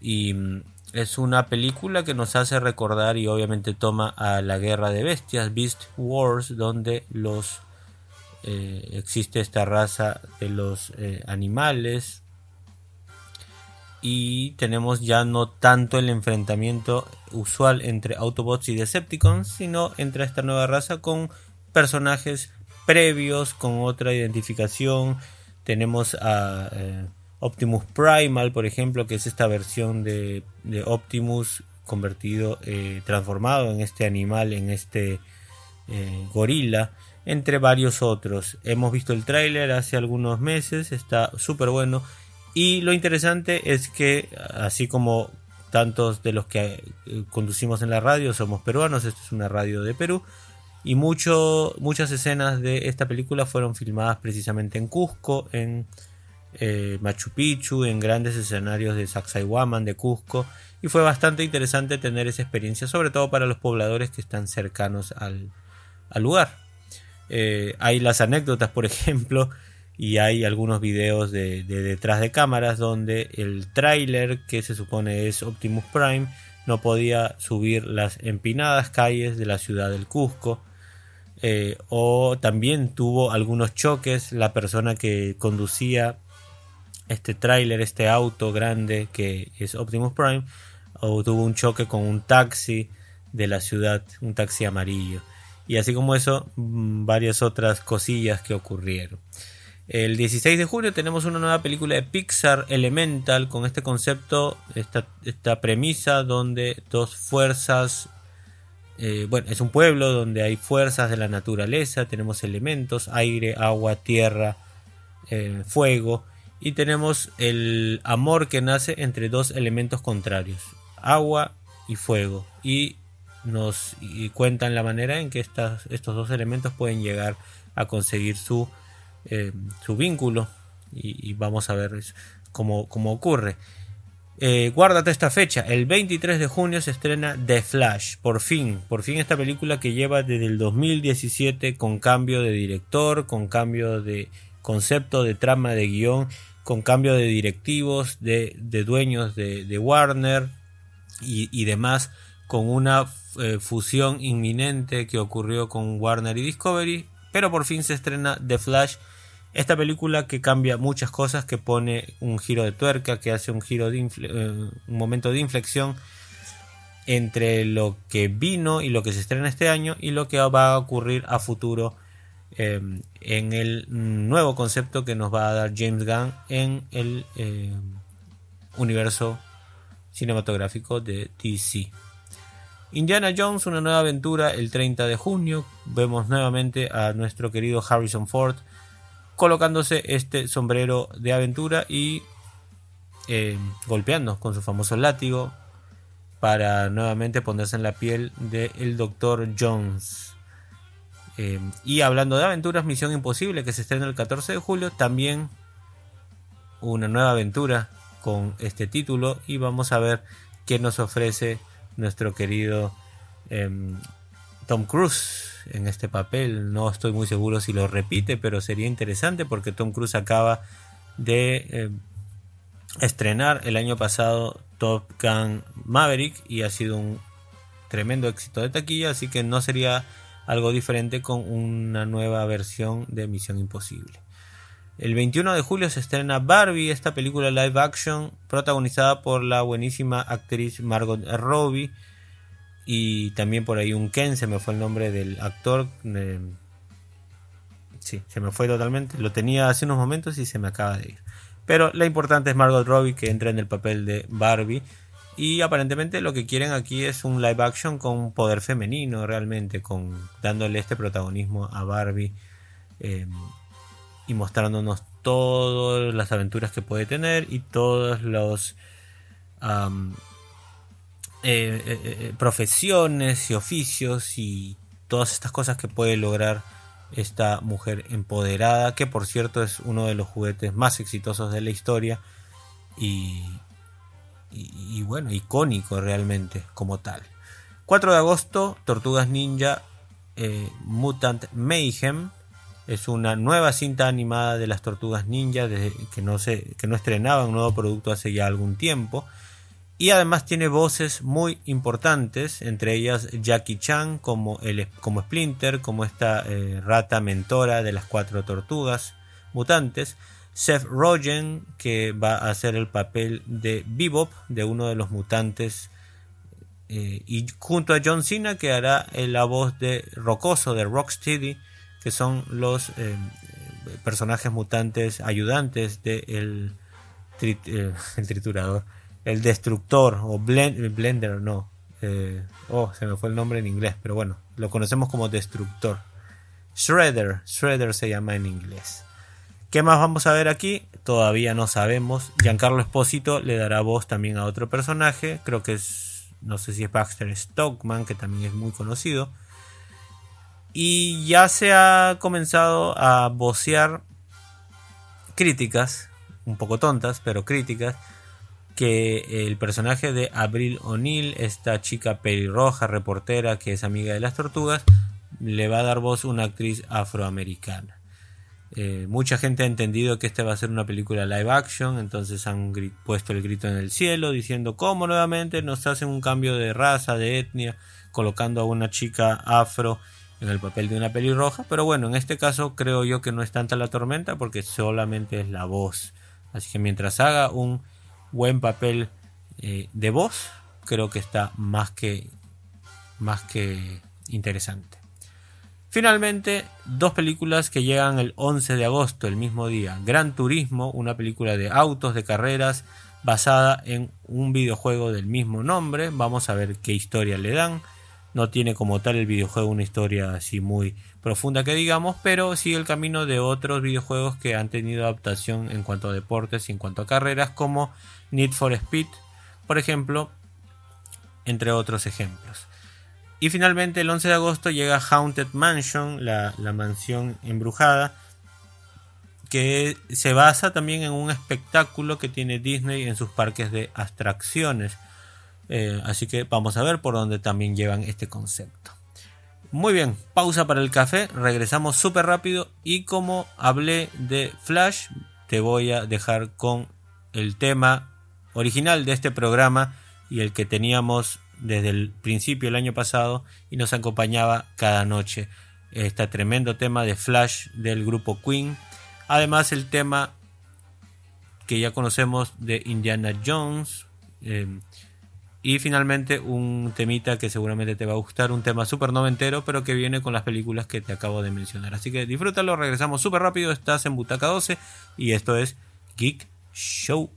[0.00, 0.62] Y mm,
[0.92, 5.54] es una película que nos hace recordar y obviamente toma a la guerra de bestias,
[5.54, 7.60] Beast Wars, donde los
[8.42, 12.22] eh, existe esta raza de los eh, animales
[14.02, 20.42] y tenemos ya no tanto el enfrentamiento usual entre Autobots y Decepticons, sino entre esta
[20.42, 21.30] nueva raza con
[21.72, 22.52] personajes
[22.84, 25.18] previos, con otra identificación.
[25.62, 27.06] Tenemos a eh,
[27.42, 30.44] Optimus Primal, por ejemplo, que es esta versión de,
[30.86, 35.18] Optimus convertido, eh, transformado en este animal, en este
[35.88, 36.92] eh, gorila,
[37.26, 38.58] entre varios otros.
[38.62, 42.04] Hemos visto el tráiler hace algunos meses, está súper bueno.
[42.54, 45.30] Y lo interesante es que, así como
[45.72, 49.82] tantos de los que eh, conducimos en la radio somos peruanos, esto es una radio
[49.82, 50.22] de Perú,
[50.84, 55.88] y mucho, muchas escenas de esta película fueron filmadas precisamente en Cusco, en
[56.54, 60.46] eh, Machu Picchu, en grandes escenarios de Sacsayhuaman, de Cusco,
[60.82, 65.12] y fue bastante interesante tener esa experiencia, sobre todo para los pobladores que están cercanos
[65.12, 65.50] al,
[66.16, 66.56] lugar.
[67.28, 69.50] Eh, hay las anécdotas, por ejemplo,
[69.96, 75.28] y hay algunos videos de, de detrás de cámaras donde el tráiler que se supone
[75.28, 76.26] es Optimus Prime
[76.66, 80.60] no podía subir las empinadas calles de la ciudad del Cusco
[81.44, 86.18] eh, o también tuvo algunos choques la persona que conducía
[87.08, 90.44] este tráiler, este auto grande que es Optimus Prime
[91.00, 92.88] tuvo un choque con un taxi
[93.32, 95.20] de la ciudad, un taxi amarillo
[95.66, 99.18] y así como eso mm, varias otras cosillas que ocurrieron.
[99.88, 105.06] El 16 de junio tenemos una nueva película de Pixar, Elemental, con este concepto, esta,
[105.24, 108.08] esta premisa donde dos fuerzas,
[108.98, 113.96] eh, bueno, es un pueblo donde hay fuerzas de la naturaleza, tenemos elementos, aire, agua,
[113.96, 114.56] tierra,
[115.30, 116.24] eh, fuego,
[116.62, 120.62] y tenemos el amor que nace entre dos elementos contrarios,
[120.96, 121.52] agua
[121.88, 122.96] y fuego, y
[123.44, 123.96] nos
[124.32, 127.36] cuentan la manera en que estas, estos dos elementos pueden llegar
[127.74, 128.68] a conseguir su
[129.24, 129.52] eh,
[129.84, 130.48] su vínculo.
[130.92, 131.92] Y, y, vamos a ver
[132.50, 133.56] cómo, cómo ocurre.
[134.38, 139.04] Eh, guárdate esta fecha, el 23 de junio se estrena The Flash, por fin, por
[139.04, 144.28] fin esta película que lleva desde el 2017 con cambio de director, con cambio de
[144.60, 146.28] concepto, de trama, de guion,
[146.64, 150.50] con cambio de directivos, de, de dueños de, de Warner
[151.20, 152.10] y, y, demás,
[152.46, 153.06] con una
[153.40, 158.58] eh, fusión inminente que ocurrió con Warner y Discovery, pero por fin se estrena The
[158.58, 158.96] Flash
[159.54, 163.60] esta película que cambia muchas cosas, que pone un giro de tuerca, que hace un
[163.60, 165.94] giro de eh, un momento de inflexión
[167.06, 170.72] entre lo que vino y lo que se estrena este año y lo que va
[170.72, 171.96] a ocurrir a futuro
[172.56, 172.80] eh,
[173.20, 177.72] en el nuevo concepto que nos va a dar James Gunn en el eh,
[178.76, 179.38] universo
[180.12, 181.90] cinematográfico de DC.
[182.92, 185.64] Indiana Jones, una nueva aventura el 30 de junio.
[185.86, 188.56] Vemos nuevamente a nuestro querido Harrison Ford
[189.36, 192.22] colocándose este sombrero de aventura y
[193.28, 195.52] eh, golpeando con su famoso látigo
[196.38, 199.48] para nuevamente ponerse en la piel del Dr.
[199.58, 200.34] Jones.
[201.44, 205.48] Eh, y hablando de aventuras, Misión Imposible que se estrena el 14 de julio, también
[206.80, 207.90] una nueva aventura
[208.20, 210.22] con este título y vamos a ver
[210.66, 211.58] qué nos ofrece
[211.96, 212.94] nuestro querido
[213.50, 213.68] eh,
[214.68, 216.72] Tom Cruise en este papel.
[216.72, 220.60] No estoy muy seguro si lo repite, pero sería interesante porque Tom Cruise acaba
[221.16, 221.90] de eh,
[223.00, 227.18] estrenar el año pasado Top Gun Maverick y ha sido un
[227.88, 230.04] tremendo éxito de taquilla, así que no sería
[230.46, 234.20] algo diferente con una nueva versión de Misión Imposible.
[234.98, 240.20] El 21 de julio se estrena Barbie, esta película live action protagonizada por la buenísima
[240.20, 241.90] actriz Margot Robbie
[242.84, 245.88] y también por ahí un Ken, se me fue el nombre del actor.
[246.04, 246.40] eh,
[247.98, 249.18] sí, se me fue totalmente.
[249.18, 251.18] Lo tenía hace unos momentos y se me acaba de ir.
[251.64, 254.82] Pero la importante es Margot Robbie que entra en el papel de Barbie.
[255.36, 260.28] Y aparentemente lo que quieren aquí es un live action con poder femenino realmente, con
[260.42, 262.34] dándole este protagonismo a Barbie
[263.00, 263.26] eh,
[264.26, 268.76] y mostrándonos todas las aventuras que puede tener y todos los
[271.44, 274.76] eh, eh, eh, profesiones y oficios y
[275.08, 276.62] todas estas cosas que puede lograr
[277.10, 281.70] esta mujer empoderada, que por cierto es uno de los juguetes más exitosos de la
[281.70, 282.20] historia
[282.96, 283.44] y,
[284.52, 287.22] y, y bueno, icónico realmente como tal.
[287.86, 289.82] 4 de agosto, Tortugas Ninja
[290.36, 292.30] eh, Mutant Mayhem.
[292.86, 297.44] Es una nueva cinta animada de las Tortugas Ninja que no, se, que no estrenaba
[297.44, 299.24] un nuevo producto hace ya algún tiempo.
[299.98, 306.04] Y además tiene voces muy importantes, entre ellas Jackie Chan como, el, como Splinter, como
[306.04, 309.14] esta eh, rata mentora de las cuatro tortugas
[309.52, 310.16] mutantes.
[310.54, 315.90] Seth Rogen, que va a hacer el papel de Bebop, de uno de los mutantes.
[316.88, 321.56] eh, y junto a John Cena, que hará la voz de Rocoso, de Rocksteady,
[322.02, 323.16] que son los eh,
[324.04, 326.24] personajes mutantes ayudantes del
[327.40, 328.84] de el, el triturador
[329.24, 333.94] el destructor o blend, blender no eh, oh se me fue el nombre en inglés
[334.02, 335.98] pero bueno lo conocemos como destructor
[336.74, 339.04] shredder shredder se llama en inglés
[339.72, 342.30] qué más vamos a ver aquí todavía no sabemos.
[342.42, 345.40] Giancarlo Espósito le dará voz también a otro personaje.
[345.44, 349.30] Creo que es no sé si es Baxter Stockman que también es muy conocido.
[350.74, 354.02] Y ya se ha comenzado a vocear
[355.34, 356.10] críticas
[356.44, 357.96] un poco tontas pero críticas
[358.76, 364.34] que el personaje de Abril O'Neill, esta chica pelirroja reportera que es amiga de las
[364.34, 364.84] tortugas,
[365.40, 368.01] le va a dar voz una actriz afroamericana.
[368.74, 372.46] Eh, mucha gente ha entendido que esta va a ser una película live action, entonces
[372.46, 372.72] han
[373.04, 377.16] puesto el grito en el cielo diciendo cómo nuevamente nos hacen un cambio de raza,
[377.16, 377.76] de etnia,
[378.12, 379.98] colocando a una chica afro
[380.40, 383.42] en el papel de una pelirroja, pero bueno, en este caso creo yo que no
[383.42, 386.14] es tanta la tormenta porque solamente es la voz.
[386.52, 387.82] Así que mientras haga un
[388.32, 389.08] buen papel
[389.58, 390.50] eh, de voz,
[390.84, 392.30] creo que está más que
[393.18, 395.01] más que interesante.
[395.92, 400.00] Finalmente, dos películas que llegan el 11 de agosto, el mismo día.
[400.06, 402.86] Gran Turismo, una película de autos, de carreras,
[403.22, 406.08] basada en un videojuego del mismo nombre.
[406.10, 407.82] Vamos a ver qué historia le dan.
[408.32, 412.78] No tiene como tal el videojuego una historia así muy profunda que digamos, pero sigue
[412.78, 416.78] el camino de otros videojuegos que han tenido adaptación en cuanto a deportes y en
[416.78, 417.92] cuanto a carreras, como
[418.30, 419.08] Need for Speed,
[419.66, 420.30] por ejemplo,
[421.44, 422.66] entre otros ejemplos.
[423.42, 428.14] Y finalmente el 11 de agosto llega Haunted Mansion, la, mansión embrujada,
[429.50, 434.96] que se basa también en un espectáculo que tiene Disney en sus parques de abstracciones.
[435.68, 438.92] Eh, así que vamos a ver por dónde también llevan este concepto.
[439.72, 445.08] Muy bien, pausa para el café, regresamos súper rápido y como hablé de Flash,
[445.48, 446.86] te voy a dejar con
[447.32, 448.12] el tema
[448.52, 449.96] original de este programa
[450.30, 455.48] y el que teníamos desde el principio el año pasado y nos acompañaba cada noche.
[455.92, 458.76] Este tremendo tema de Flash del grupo Queen.
[459.28, 460.32] Además el tema
[461.66, 464.06] que ya conocemos de Indiana Jones.
[464.42, 464.66] eh,
[465.64, 469.84] y finalmente un temita que seguramente te va a gustar, un tema súper noventero, pero
[469.84, 471.94] que viene con las películas que te acabo de mencionar.
[471.94, 474.76] Así que disfrútalo, regresamos súper rápido, estás en Butaca 12
[475.16, 475.76] y esto es
[476.16, 477.30] Geek Show.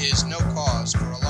[0.00, 1.27] Is no cause for alarm.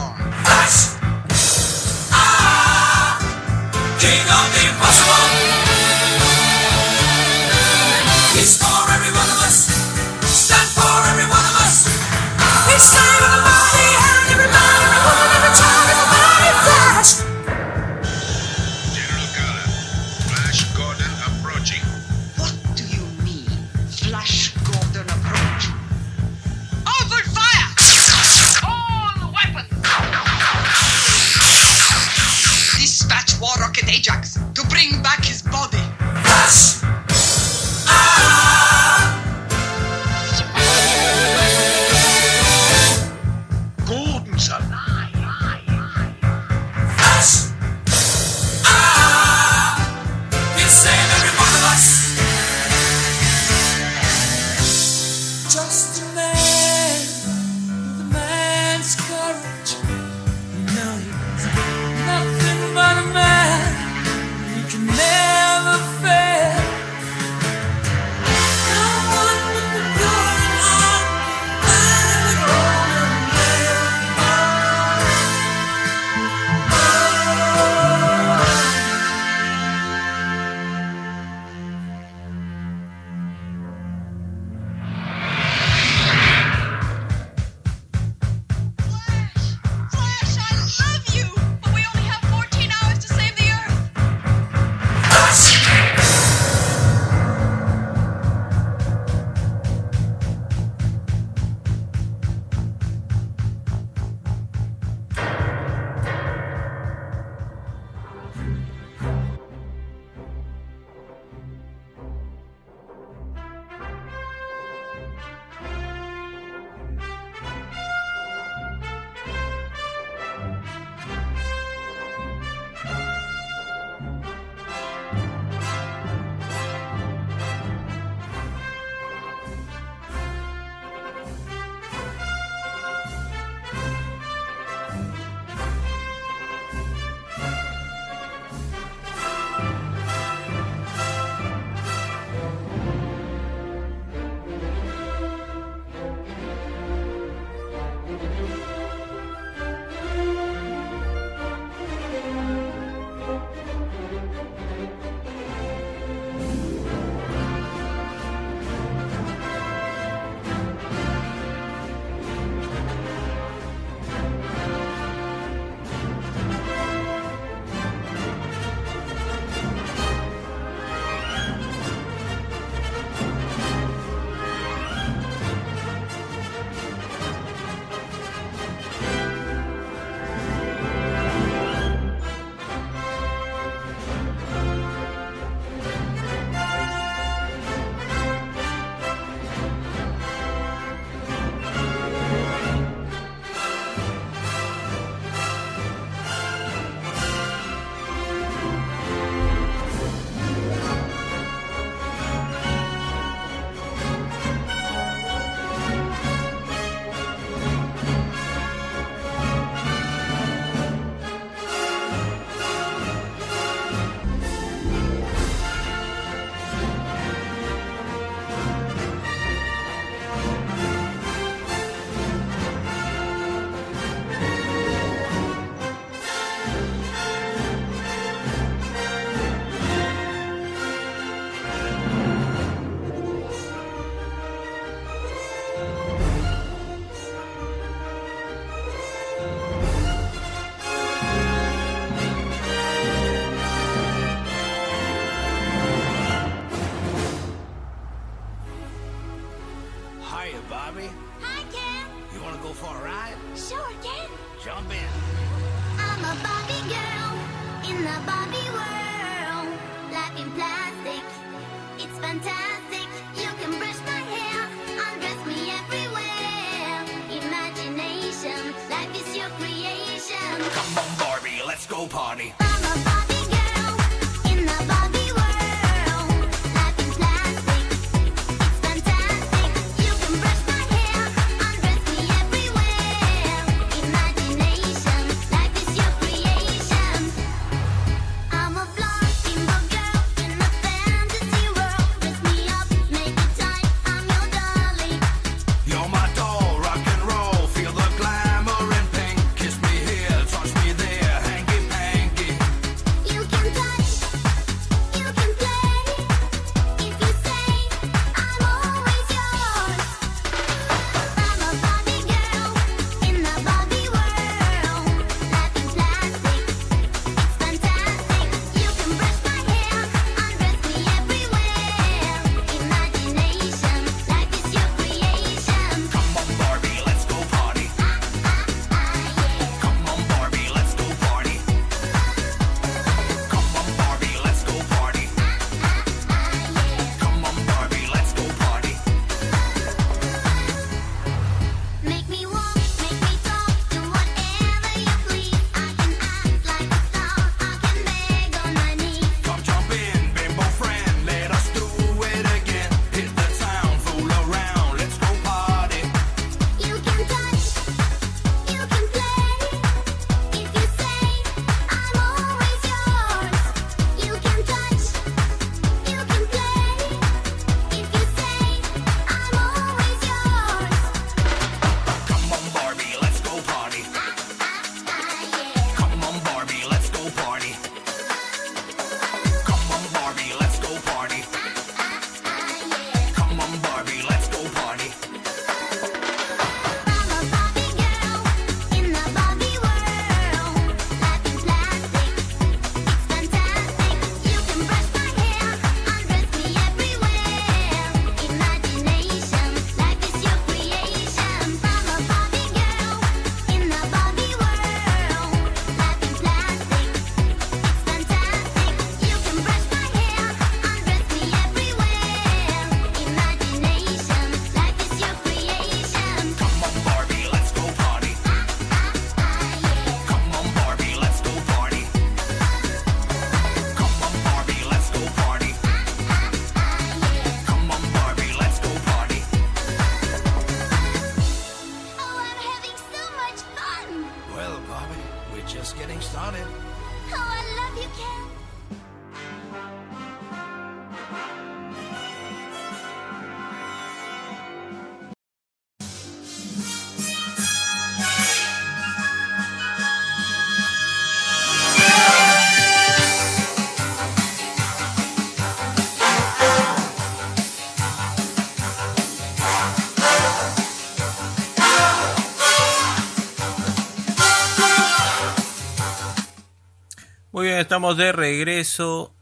[467.80, 469.32] Estamos de regreso.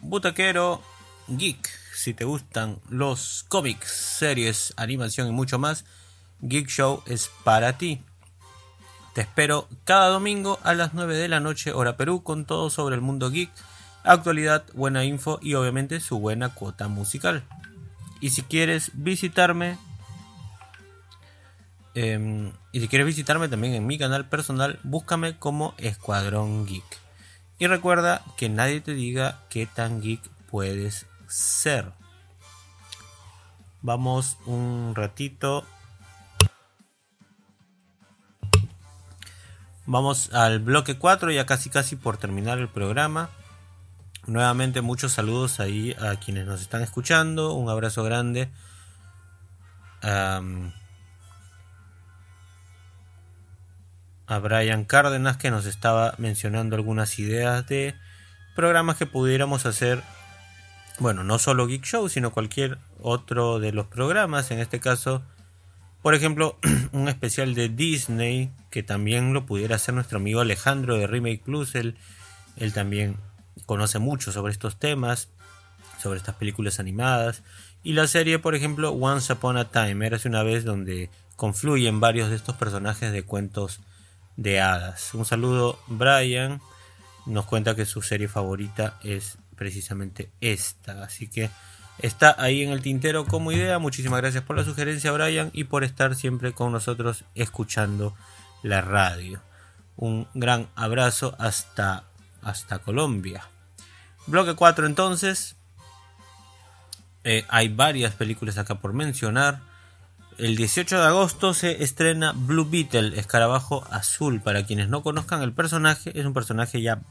[0.00, 0.82] Butaquero
[1.28, 1.68] Geek.
[1.94, 5.84] Si te gustan los cómics, series, animación y mucho más,
[6.40, 8.02] Geek Show es para ti.
[9.14, 12.94] Te espero cada domingo a las 9 de la noche, hora Perú, con todo sobre
[12.94, 13.50] el mundo geek,
[14.04, 17.42] actualidad, buena info y obviamente su buena cuota musical.
[18.20, 19.78] Y si quieres visitarme,
[21.94, 26.99] eh, y si quieres visitarme también en mi canal personal, búscame como Escuadrón Geek.
[27.60, 31.92] Y recuerda que nadie te diga qué tan geek puedes ser.
[33.82, 35.66] Vamos un ratito.
[39.84, 43.28] Vamos al bloque 4, ya casi casi por terminar el programa.
[44.26, 47.52] Nuevamente muchos saludos ahí a quienes nos están escuchando.
[47.52, 48.50] Un abrazo grande.
[54.30, 57.94] A Brian Cárdenas que nos estaba mencionando algunas ideas de
[58.54, 60.02] programas que pudiéramos hacer.
[61.00, 64.52] Bueno, no solo Geek Show, sino cualquier otro de los programas.
[64.52, 65.22] En este caso,
[66.00, 66.58] por ejemplo,
[66.92, 71.74] un especial de Disney que también lo pudiera hacer nuestro amigo Alejandro de Remake Plus.
[71.74, 71.96] Él,
[72.56, 73.16] él también
[73.66, 75.28] conoce mucho sobre estos temas,
[76.00, 77.42] sobre estas películas animadas.
[77.82, 82.30] Y la serie, por ejemplo, Once Upon a Time, era una vez donde confluyen varios
[82.30, 83.80] de estos personajes de cuentos
[84.40, 85.12] de hadas.
[85.12, 86.62] Un saludo, Brian.
[87.26, 91.04] Nos cuenta que su serie favorita es precisamente esta.
[91.04, 91.50] Así que
[91.98, 93.78] está ahí en el tintero como idea.
[93.78, 98.16] Muchísimas gracias por la sugerencia, Brian, y por estar siempre con nosotros escuchando
[98.62, 99.42] la radio.
[99.96, 102.04] Un gran abrazo hasta,
[102.40, 103.46] hasta Colombia.
[104.26, 105.56] Bloque 4 entonces.
[107.24, 109.69] Eh, hay varias películas acá por mencionar.
[110.40, 114.40] El 18 de agosto se estrena Blue Beetle, escarabajo azul.
[114.40, 117.02] Para quienes no conozcan el personaje, es un personaje ya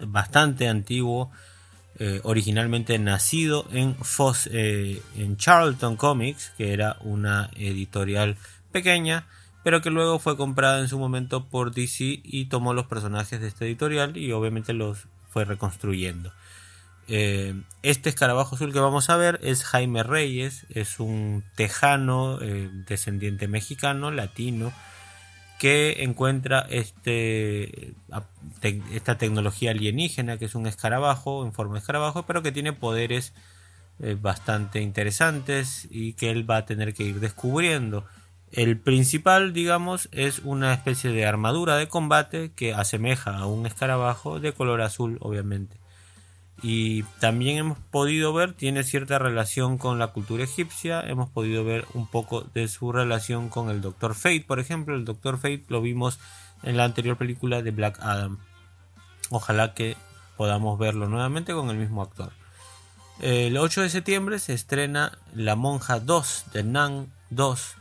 [0.00, 1.30] bastante antiguo,
[2.00, 8.36] eh, originalmente nacido en, Foss, eh, en Charlton Comics, que era una editorial
[8.72, 9.28] pequeña,
[9.62, 13.46] pero que luego fue comprada en su momento por DC y tomó los personajes de
[13.46, 16.32] esta editorial y obviamente los fue reconstruyendo.
[17.06, 22.70] Eh, este escarabajo azul que vamos a ver es Jaime Reyes, es un tejano eh,
[22.86, 24.72] descendiente mexicano, latino,
[25.58, 27.94] que encuentra este,
[28.92, 33.34] esta tecnología alienígena, que es un escarabajo en forma de escarabajo, pero que tiene poderes
[34.00, 38.04] eh, bastante interesantes y que él va a tener que ir descubriendo.
[38.50, 44.40] El principal, digamos, es una especie de armadura de combate que asemeja a un escarabajo
[44.40, 45.83] de color azul, obviamente
[46.66, 51.84] y también hemos podido ver, tiene cierta relación con la cultura egipcia, hemos podido ver
[51.92, 55.82] un poco de su relación con el Doctor Fate, por ejemplo, el Doctor Fate lo
[55.82, 56.18] vimos
[56.62, 58.38] en la anterior película de Black Adam.
[59.28, 59.98] Ojalá que
[60.38, 62.32] podamos verlo nuevamente con el mismo actor.
[63.20, 67.74] El 8 de septiembre se estrena La Monja 2 de Nan 2,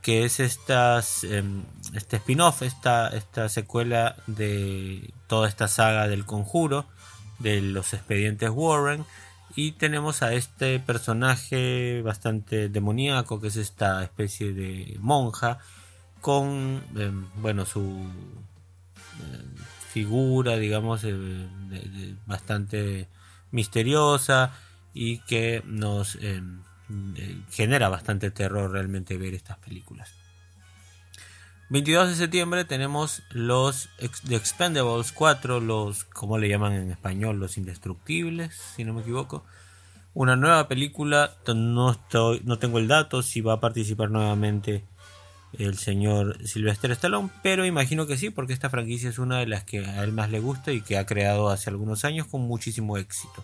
[0.00, 6.86] que es estas, em, este spin-off, esta, esta secuela de toda esta saga del conjuro
[7.38, 9.04] de los expedientes Warren.
[9.56, 15.58] Y tenemos a este personaje bastante demoníaco que es esta especie de monja
[16.20, 17.80] con eh, bueno su
[19.20, 19.44] eh,
[19.90, 23.08] figura digamos de- bastante
[23.52, 24.52] misteriosa
[24.92, 26.42] y que nos eh,
[27.52, 30.10] genera bastante terror realmente ver estas películas
[31.70, 33.88] 22 de septiembre tenemos los
[34.28, 39.44] The Expendables 4, los, como le llaman en español, los indestructibles, si no me equivoco.
[40.12, 44.84] Una nueva película, no, estoy, no tengo el dato si va a participar nuevamente
[45.58, 49.64] el señor Sylvester Stallone, pero imagino que sí, porque esta franquicia es una de las
[49.64, 52.98] que a él más le gusta y que ha creado hace algunos años con muchísimo
[52.98, 53.42] éxito.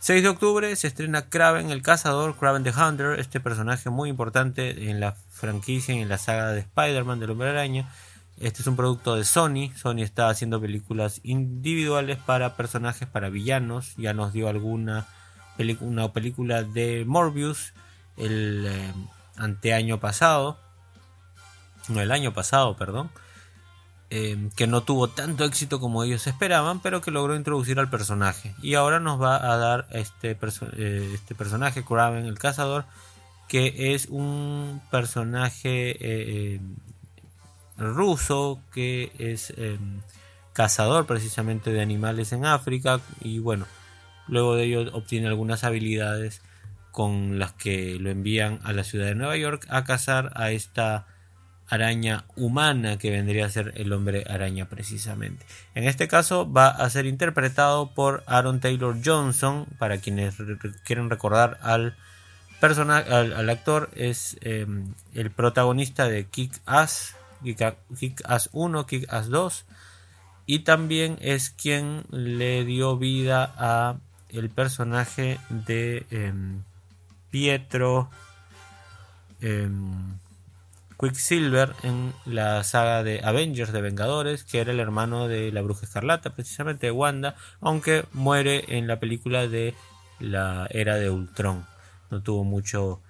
[0.00, 4.90] 6 de octubre se estrena Kraven el Cazador, Kraven the Hunter, este personaje muy importante
[4.90, 7.92] en la franquicia en la saga de Spider-Man del Hombre Araña.
[8.38, 9.70] Este es un producto de Sony.
[9.76, 13.94] Sony está haciendo películas individuales para personajes, para villanos.
[13.96, 15.06] Ya nos dio alguna
[15.80, 17.74] una película de Morbius
[18.16, 18.92] el eh,
[19.36, 20.58] anteaño pasado.
[21.88, 23.10] No, el año pasado, perdón
[24.10, 28.54] eh, que no tuvo tanto éxito como ellos esperaban, pero que logró introducir al personaje.
[28.62, 32.84] Y ahora nos va a dar este, perso- eh, este personaje, Kraven el Cazador,
[33.48, 35.96] que es un personaje eh,
[36.56, 36.60] eh,
[37.76, 39.78] ruso que es eh,
[40.52, 43.66] cazador precisamente de animales en África y bueno,
[44.28, 46.42] luego de ello obtiene algunas habilidades
[46.92, 51.06] con las que lo envían a la ciudad de Nueva York a cazar a esta
[51.68, 55.44] araña humana que vendría a ser el hombre araña precisamente.
[55.74, 60.72] En este caso va a ser interpretado por Aaron Taylor Johnson, para quienes re- re-
[60.84, 61.96] quieren recordar al
[62.64, 64.66] al, actor, es eh,
[65.14, 69.64] el protagonista de Kick Ass, Kick, Kick Ass 1, Kick Ass 2,
[70.46, 73.96] y también es quien le dio vida a
[74.28, 76.62] el personaje de em,
[77.30, 78.10] Pietro
[79.40, 80.18] em,
[80.98, 85.86] Quicksilver en la saga de Avengers de Vengadores, que era el hermano de la Bruja
[85.86, 89.74] Escarlata, precisamente de Wanda, aunque muere en la película de
[90.20, 91.73] la era de Ultron.
[92.14, 93.00] No tuvo mucho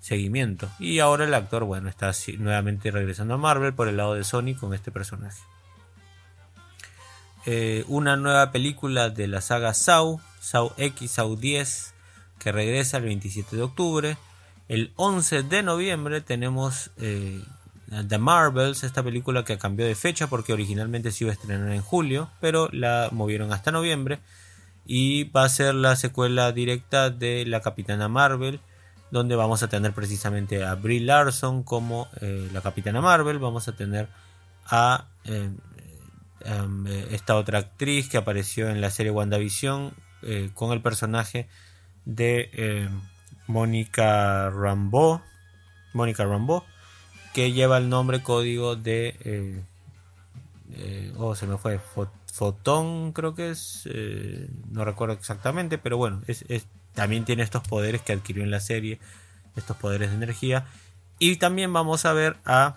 [0.00, 0.68] seguimiento.
[0.78, 4.54] Y ahora el actor, bueno, está nuevamente regresando a Marvel por el lado de Sony
[4.54, 5.40] con este personaje.
[7.46, 11.94] Eh, una nueva película de la saga Saw, Saw X, Saw 10,
[12.38, 14.18] que regresa el 27 de octubre.
[14.68, 17.42] El 11 de noviembre tenemos eh,
[18.08, 21.80] The Marvels, esta película que cambió de fecha porque originalmente se iba a estrenar en
[21.80, 24.20] julio, pero la movieron hasta noviembre.
[24.92, 28.58] Y va a ser la secuela directa de la Capitana Marvel,
[29.12, 33.38] donde vamos a tener precisamente a Brie Larson como eh, la Capitana Marvel.
[33.38, 34.08] Vamos a tener
[34.66, 35.48] a eh,
[36.40, 39.94] em, eh, esta otra actriz que apareció en la serie WandaVision
[40.54, 41.48] con el personaje
[42.04, 42.90] de
[43.46, 45.22] Mónica Rambeau,
[45.92, 46.64] Mónica Rambeau,
[47.32, 49.62] que lleva el nombre código de
[51.16, 51.78] oh se me fue
[52.32, 56.44] Fotón creo que es eh, no recuerdo exactamente pero bueno es,
[56.94, 58.98] también tiene estos poderes que adquirió en la serie
[59.56, 60.66] estos poderes de energía
[61.18, 62.76] y también vamos a ver a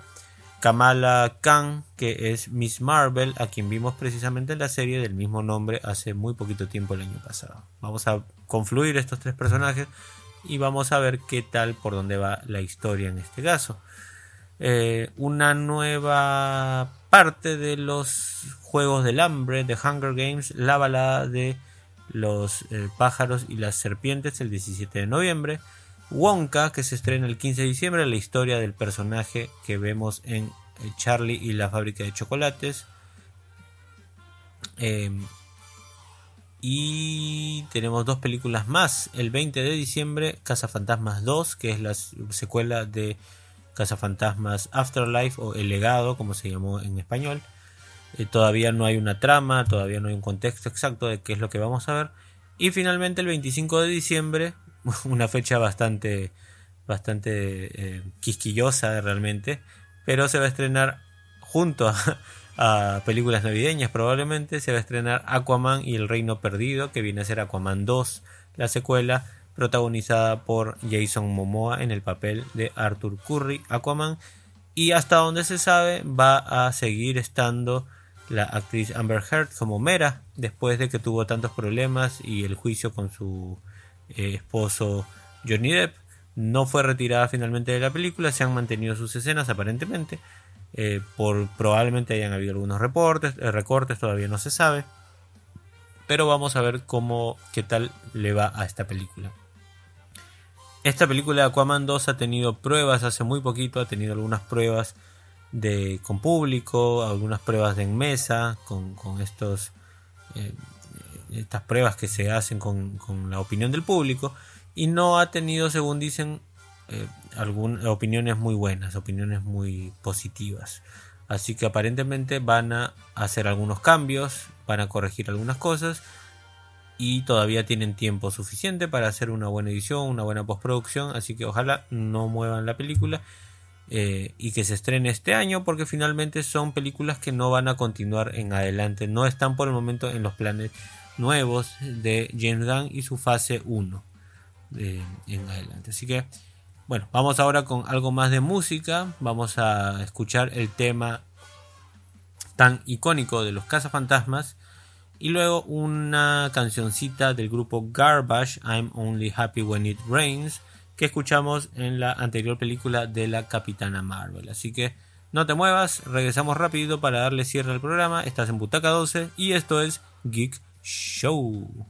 [0.63, 5.43] Kamala Khan, que es Miss Marvel, a quien vimos precisamente en la serie del mismo
[5.43, 7.65] nombre hace muy poquito tiempo el año pasado.
[7.81, 9.89] Vamos a confluir estos tres personajes
[10.45, 13.77] y vamos a ver qué tal por dónde va la historia en este caso.
[14.59, 21.57] Eh, una nueva parte de los Juegos del Hambre de Hunger Games, la balada de
[22.09, 25.59] los eh, pájaros y las serpientes el 17 de noviembre.
[26.09, 30.45] Wonka, que se estrena el 15 de diciembre, la historia del personaje que vemos en
[30.45, 32.85] eh, Charlie y la fábrica de chocolates.
[34.77, 35.11] Eh,
[36.61, 39.09] y tenemos dos películas más.
[39.13, 43.17] El 20 de diciembre, Cazafantasmas 2, que es la secuela de
[43.73, 47.41] Cazafantasmas Afterlife o El legado, como se llamó en español.
[48.17, 51.39] Eh, todavía no hay una trama, todavía no hay un contexto exacto de qué es
[51.39, 52.09] lo que vamos a ver.
[52.57, 54.53] Y finalmente el 25 de diciembre,
[55.05, 56.31] una fecha bastante,
[56.87, 59.61] bastante eh, quisquillosa realmente,
[60.05, 61.01] pero se va a estrenar
[61.39, 62.17] junto a,
[62.57, 67.21] a películas navideñas probablemente, se va a estrenar Aquaman y el Reino Perdido, que viene
[67.21, 68.23] a ser Aquaman 2,
[68.55, 74.17] la secuela, protagonizada por Jason Momoa en el papel de Arthur Curry, Aquaman,
[74.75, 77.85] y hasta donde se sabe va a seguir estando
[78.29, 82.91] la actriz Amber Heard como Mera después de que tuvo tantos problemas y el juicio
[82.93, 83.59] con su
[84.09, 85.05] eh, esposo
[85.47, 85.95] Johnny Depp.
[86.35, 90.19] No fue retirada finalmente de la película se han mantenido sus escenas aparentemente.
[90.75, 94.83] Eh, por probablemente hayan habido algunos reportes eh, recortes todavía no se sabe.
[96.07, 99.31] Pero vamos a ver cómo qué tal le va a esta película
[100.83, 104.95] esta película de Aquaman 2 ha tenido pruebas hace muy poquito, ha tenido algunas pruebas
[105.51, 109.71] de con público, algunas pruebas de en mesa, con, con estos
[110.35, 110.53] eh,
[111.31, 114.33] estas pruebas que se hacen con, con la opinión del público
[114.75, 116.41] y no ha tenido, según dicen,
[116.89, 117.07] eh,
[117.87, 120.81] opiniones muy buenas, opiniones muy positivas.
[121.27, 126.03] Así que aparentemente van a hacer algunos cambios, van a corregir algunas cosas
[127.05, 131.43] y todavía tienen tiempo suficiente para hacer una buena edición, una buena postproducción, así que
[131.43, 133.21] ojalá no muevan la película
[133.89, 137.75] eh, y que se estrene este año porque finalmente son películas que no van a
[137.75, 140.71] continuar en adelante, no están por el momento en los planes
[141.17, 144.03] nuevos de James Gunn y su fase 1
[144.77, 145.89] eh, en adelante.
[145.89, 146.25] Así que
[146.87, 151.23] bueno, vamos ahora con algo más de música, vamos a escuchar el tema
[152.55, 154.55] tan icónico de los cazafantasmas
[155.23, 160.59] y luego una cancioncita del grupo Garbage, I'm Only Happy When It Rains,
[160.97, 164.49] que escuchamos en la anterior película de la Capitana Marvel.
[164.49, 164.95] Así que
[165.31, 168.21] no te muevas, regresamos rápido para darle cierre al programa.
[168.21, 171.87] Estás en Butaca 12 y esto es Geek Show.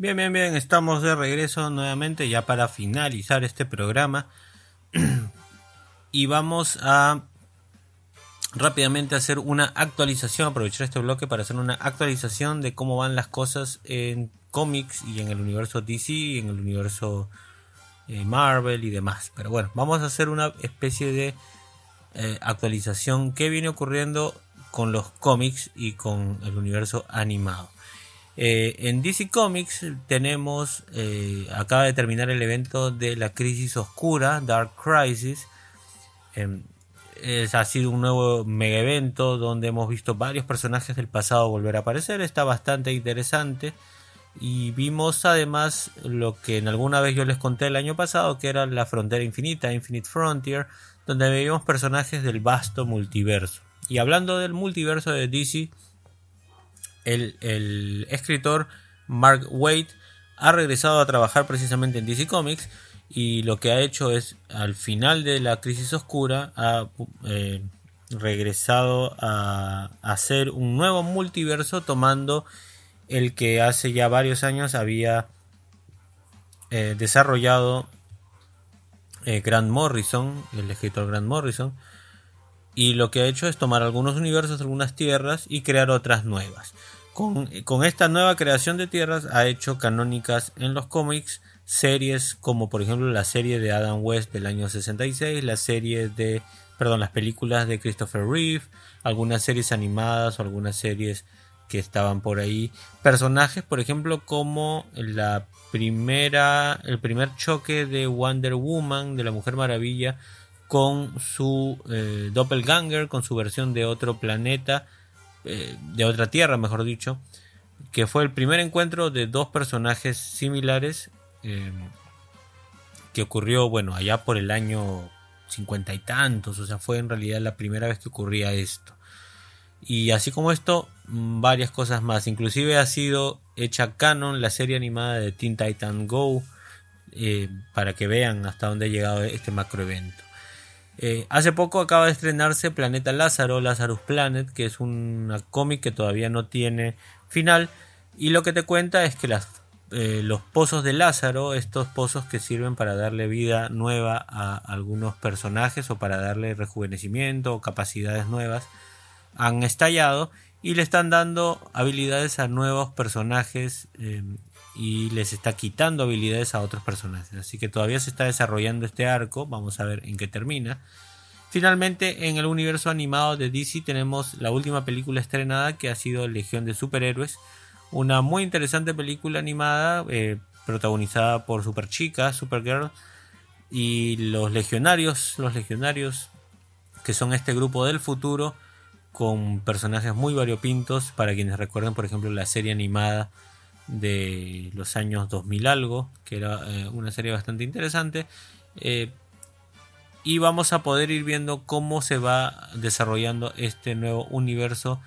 [0.00, 4.28] Bien, bien, bien, estamos de regreso nuevamente ya para finalizar este programa.
[6.10, 7.24] y vamos a
[8.54, 13.26] rápidamente hacer una actualización, aprovechar este bloque para hacer una actualización de cómo van las
[13.26, 17.28] cosas en cómics y en el universo DC y en el universo
[18.08, 19.32] eh, Marvel y demás.
[19.36, 21.34] Pero bueno, vamos a hacer una especie de
[22.14, 24.34] eh, actualización que viene ocurriendo
[24.70, 27.68] con los cómics y con el universo animado.
[28.36, 34.40] Eh, en DC Comics tenemos, eh, acaba de terminar el evento de la crisis oscura,
[34.40, 35.46] Dark Crisis.
[36.34, 36.62] Em,
[37.22, 41.76] es, ha sido un nuevo mega evento donde hemos visto varios personajes del pasado volver
[41.76, 42.20] a aparecer.
[42.20, 43.72] Está bastante interesante.
[44.38, 48.48] Y vimos además lo que en alguna vez yo les conté el año pasado, que
[48.48, 50.66] era la frontera infinita, Infinite Frontier,
[51.06, 53.60] donde veíamos personajes del vasto multiverso.
[53.88, 55.70] Y hablando del multiverso de DC,
[57.04, 58.68] el, el escritor
[59.06, 59.86] Mark Waid
[60.36, 62.68] ha regresado a trabajar precisamente en DC Comics
[63.08, 66.88] y lo que ha hecho es al final de la crisis oscura ha
[67.24, 67.60] eh,
[68.08, 72.44] regresado a, hacer un nuevo multiverso tomando
[73.08, 75.26] el que hace ya varios años había
[76.70, 77.88] eh, desarrollado
[79.24, 81.74] eh, Grant Morrison, el escritor Grant Morrison,
[82.74, 86.74] y lo que ha hecho es tomar algunos universos, algunas tierras y crear otras nuevas.
[87.12, 92.68] Con, con, esta nueva creación de tierras ha hecho canónicas en los cómics series como
[92.68, 96.42] por ejemplo la serie de Adam West del año 66, la serie de,
[96.78, 98.64] perdón, las películas de Christopher Reeve,
[99.04, 101.24] algunas series animadas o algunas series
[101.68, 102.72] que estaban por ahí,
[103.02, 109.54] personajes por ejemplo como la primera, el primer choque de Wonder Woman, de la Mujer
[109.54, 110.18] Maravilla,
[110.70, 114.86] con su eh, doppelganger, con su versión de otro planeta,
[115.44, 117.18] eh, de otra tierra, mejor dicho,
[117.90, 121.10] que fue el primer encuentro de dos personajes similares
[121.42, 121.72] eh,
[123.12, 125.10] que ocurrió, bueno, allá por el año
[125.48, 128.94] cincuenta y tantos, o sea, fue en realidad la primera vez que ocurría esto.
[129.82, 132.28] Y así como esto, varias cosas más.
[132.28, 136.44] Inclusive ha sido hecha canon la serie animada de Teen Titan Go,
[137.10, 140.29] eh, para que vean hasta dónde ha llegado este macroevento.
[140.98, 145.90] Eh, hace poco acaba de estrenarse Planeta Lázaro, Lazarus Planet, que es un cómic que
[145.90, 146.96] todavía no tiene
[147.28, 147.68] final.
[148.16, 149.34] Y lo que te cuenta es que
[149.92, 155.14] eh, los pozos de Lázaro, estos pozos que sirven para darle vida nueva a algunos
[155.16, 158.68] personajes o para darle rejuvenecimiento o capacidades nuevas,
[159.36, 160.30] han estallado
[160.62, 164.22] y le están dando habilidades a nuevos personajes eh,
[164.80, 167.38] y les está quitando habilidades a otros personajes.
[167.38, 170.78] Así que todavía se está desarrollando este arco, vamos a ver en qué termina.
[171.50, 176.28] Finalmente, en el universo animado de DC tenemos la última película estrenada que ha sido
[176.28, 177.36] Legión de Superhéroes,
[177.90, 182.90] una muy interesante película animada eh, protagonizada por Superchica, Supergirl
[183.70, 186.30] y los legionarios, los legionarios
[187.04, 188.54] que son este grupo del futuro
[189.12, 193.28] con personajes muy variopintos para quienes recuerden por ejemplo la serie animada
[193.90, 198.26] de los años 2000 algo que era eh, una serie bastante interesante
[198.76, 199.10] eh,
[200.22, 205.00] y vamos a poder ir viendo cómo se va desarrollando este nuevo universo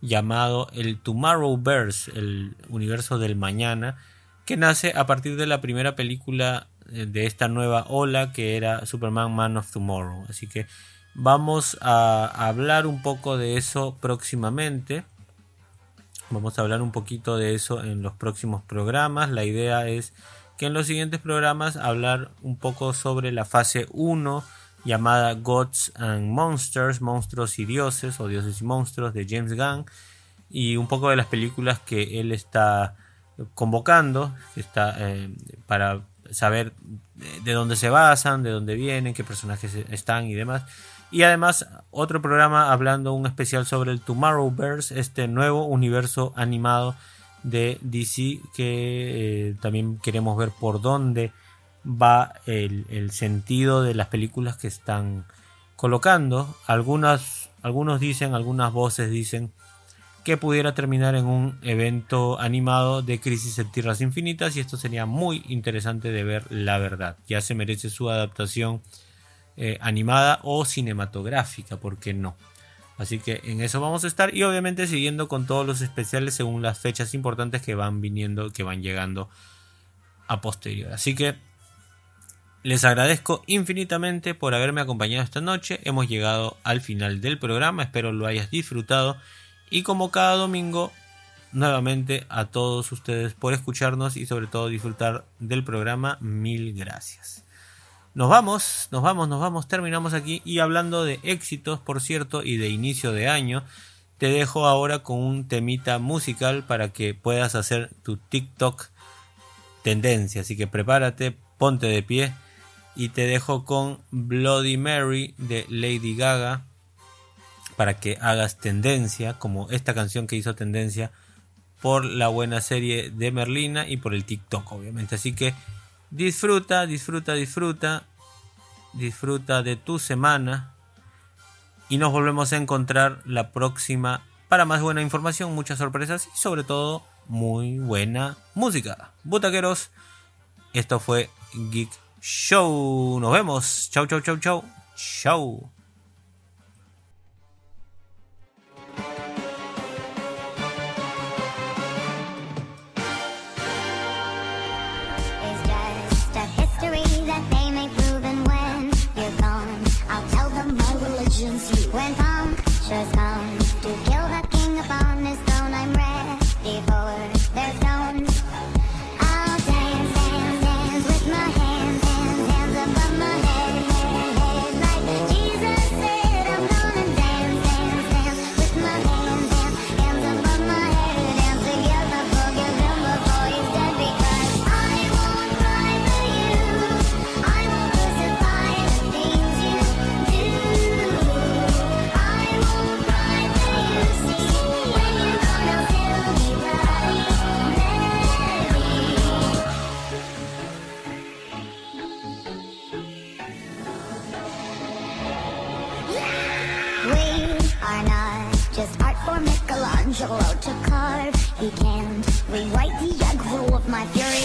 [0.00, 3.96] llamado el Tomorrowverse, el universo del mañana,
[4.44, 8.86] que nace a partir de la primera película eh, de esta nueva ola que era
[8.86, 10.26] Superman Man of Tomorrow.
[10.28, 10.66] Así que
[11.14, 15.04] vamos a hablar un poco de eso próximamente.
[16.28, 19.30] Vamos a hablar un poquito de eso en los próximos programas.
[19.30, 20.12] La idea es
[20.58, 24.42] que en los siguientes programas hablar un poco sobre la fase 1
[24.84, 29.86] llamada Gods and Monsters, monstruos y dioses o dioses y monstruos de James Gunn
[30.50, 32.96] y un poco de las películas que él está
[33.54, 35.30] convocando está, eh,
[35.66, 36.72] para saber
[37.14, 40.64] de, de dónde se basan, de dónde vienen, qué personajes están y demás.
[41.10, 46.96] Y además otro programa hablando un especial sobre el Tomorrowverse, este nuevo universo animado
[47.42, 51.32] de DC que eh, también queremos ver por dónde
[51.86, 55.24] va el, el sentido de las películas que están
[55.76, 56.56] colocando.
[56.66, 59.52] Algunas, algunos dicen, algunas voces dicen
[60.24, 65.06] que pudiera terminar en un evento animado de Crisis en Tierras Infinitas y esto sería
[65.06, 67.16] muy interesante de ver la verdad.
[67.28, 68.82] Ya se merece su adaptación
[69.56, 72.36] eh, animada o cinematográfica, ¿por qué no?
[72.98, 76.62] Así que en eso vamos a estar y obviamente siguiendo con todos los especiales según
[76.62, 79.28] las fechas importantes que van viniendo, que van llegando
[80.28, 80.92] a posterior.
[80.92, 81.36] Así que
[82.62, 85.78] les agradezco infinitamente por haberme acompañado esta noche.
[85.84, 89.16] Hemos llegado al final del programa, espero lo hayas disfrutado
[89.70, 90.92] y como cada domingo
[91.52, 96.18] nuevamente a todos ustedes por escucharnos y sobre todo disfrutar del programa.
[96.20, 97.45] Mil gracias.
[98.16, 102.56] Nos vamos, nos vamos, nos vamos, terminamos aquí y hablando de éxitos, por cierto, y
[102.56, 103.62] de inicio de año,
[104.16, 108.88] te dejo ahora con un temita musical para que puedas hacer tu TikTok
[109.82, 110.40] tendencia.
[110.40, 112.32] Así que prepárate, ponte de pie
[112.94, 116.64] y te dejo con Bloody Mary de Lady Gaga
[117.76, 121.12] para que hagas tendencia, como esta canción que hizo tendencia
[121.82, 125.16] por la buena serie de Merlina y por el TikTok, obviamente.
[125.16, 125.52] Así que
[126.10, 128.04] disfruta, disfruta, disfruta,
[128.92, 130.74] disfruta de tu semana
[131.88, 136.64] y nos volvemos a encontrar la próxima para más buena información, muchas sorpresas y sobre
[136.64, 139.10] todo muy buena música.
[139.24, 139.90] Butaqueros,
[140.72, 143.20] esto fue Geek Show.
[143.20, 143.88] Nos vemos.
[143.90, 144.64] Chau, chau, chau, chau.
[144.96, 145.75] Chau.
[210.18, 211.34] Michelangelo to carve.
[211.60, 214.35] He can't rewrite the aggro of my fury.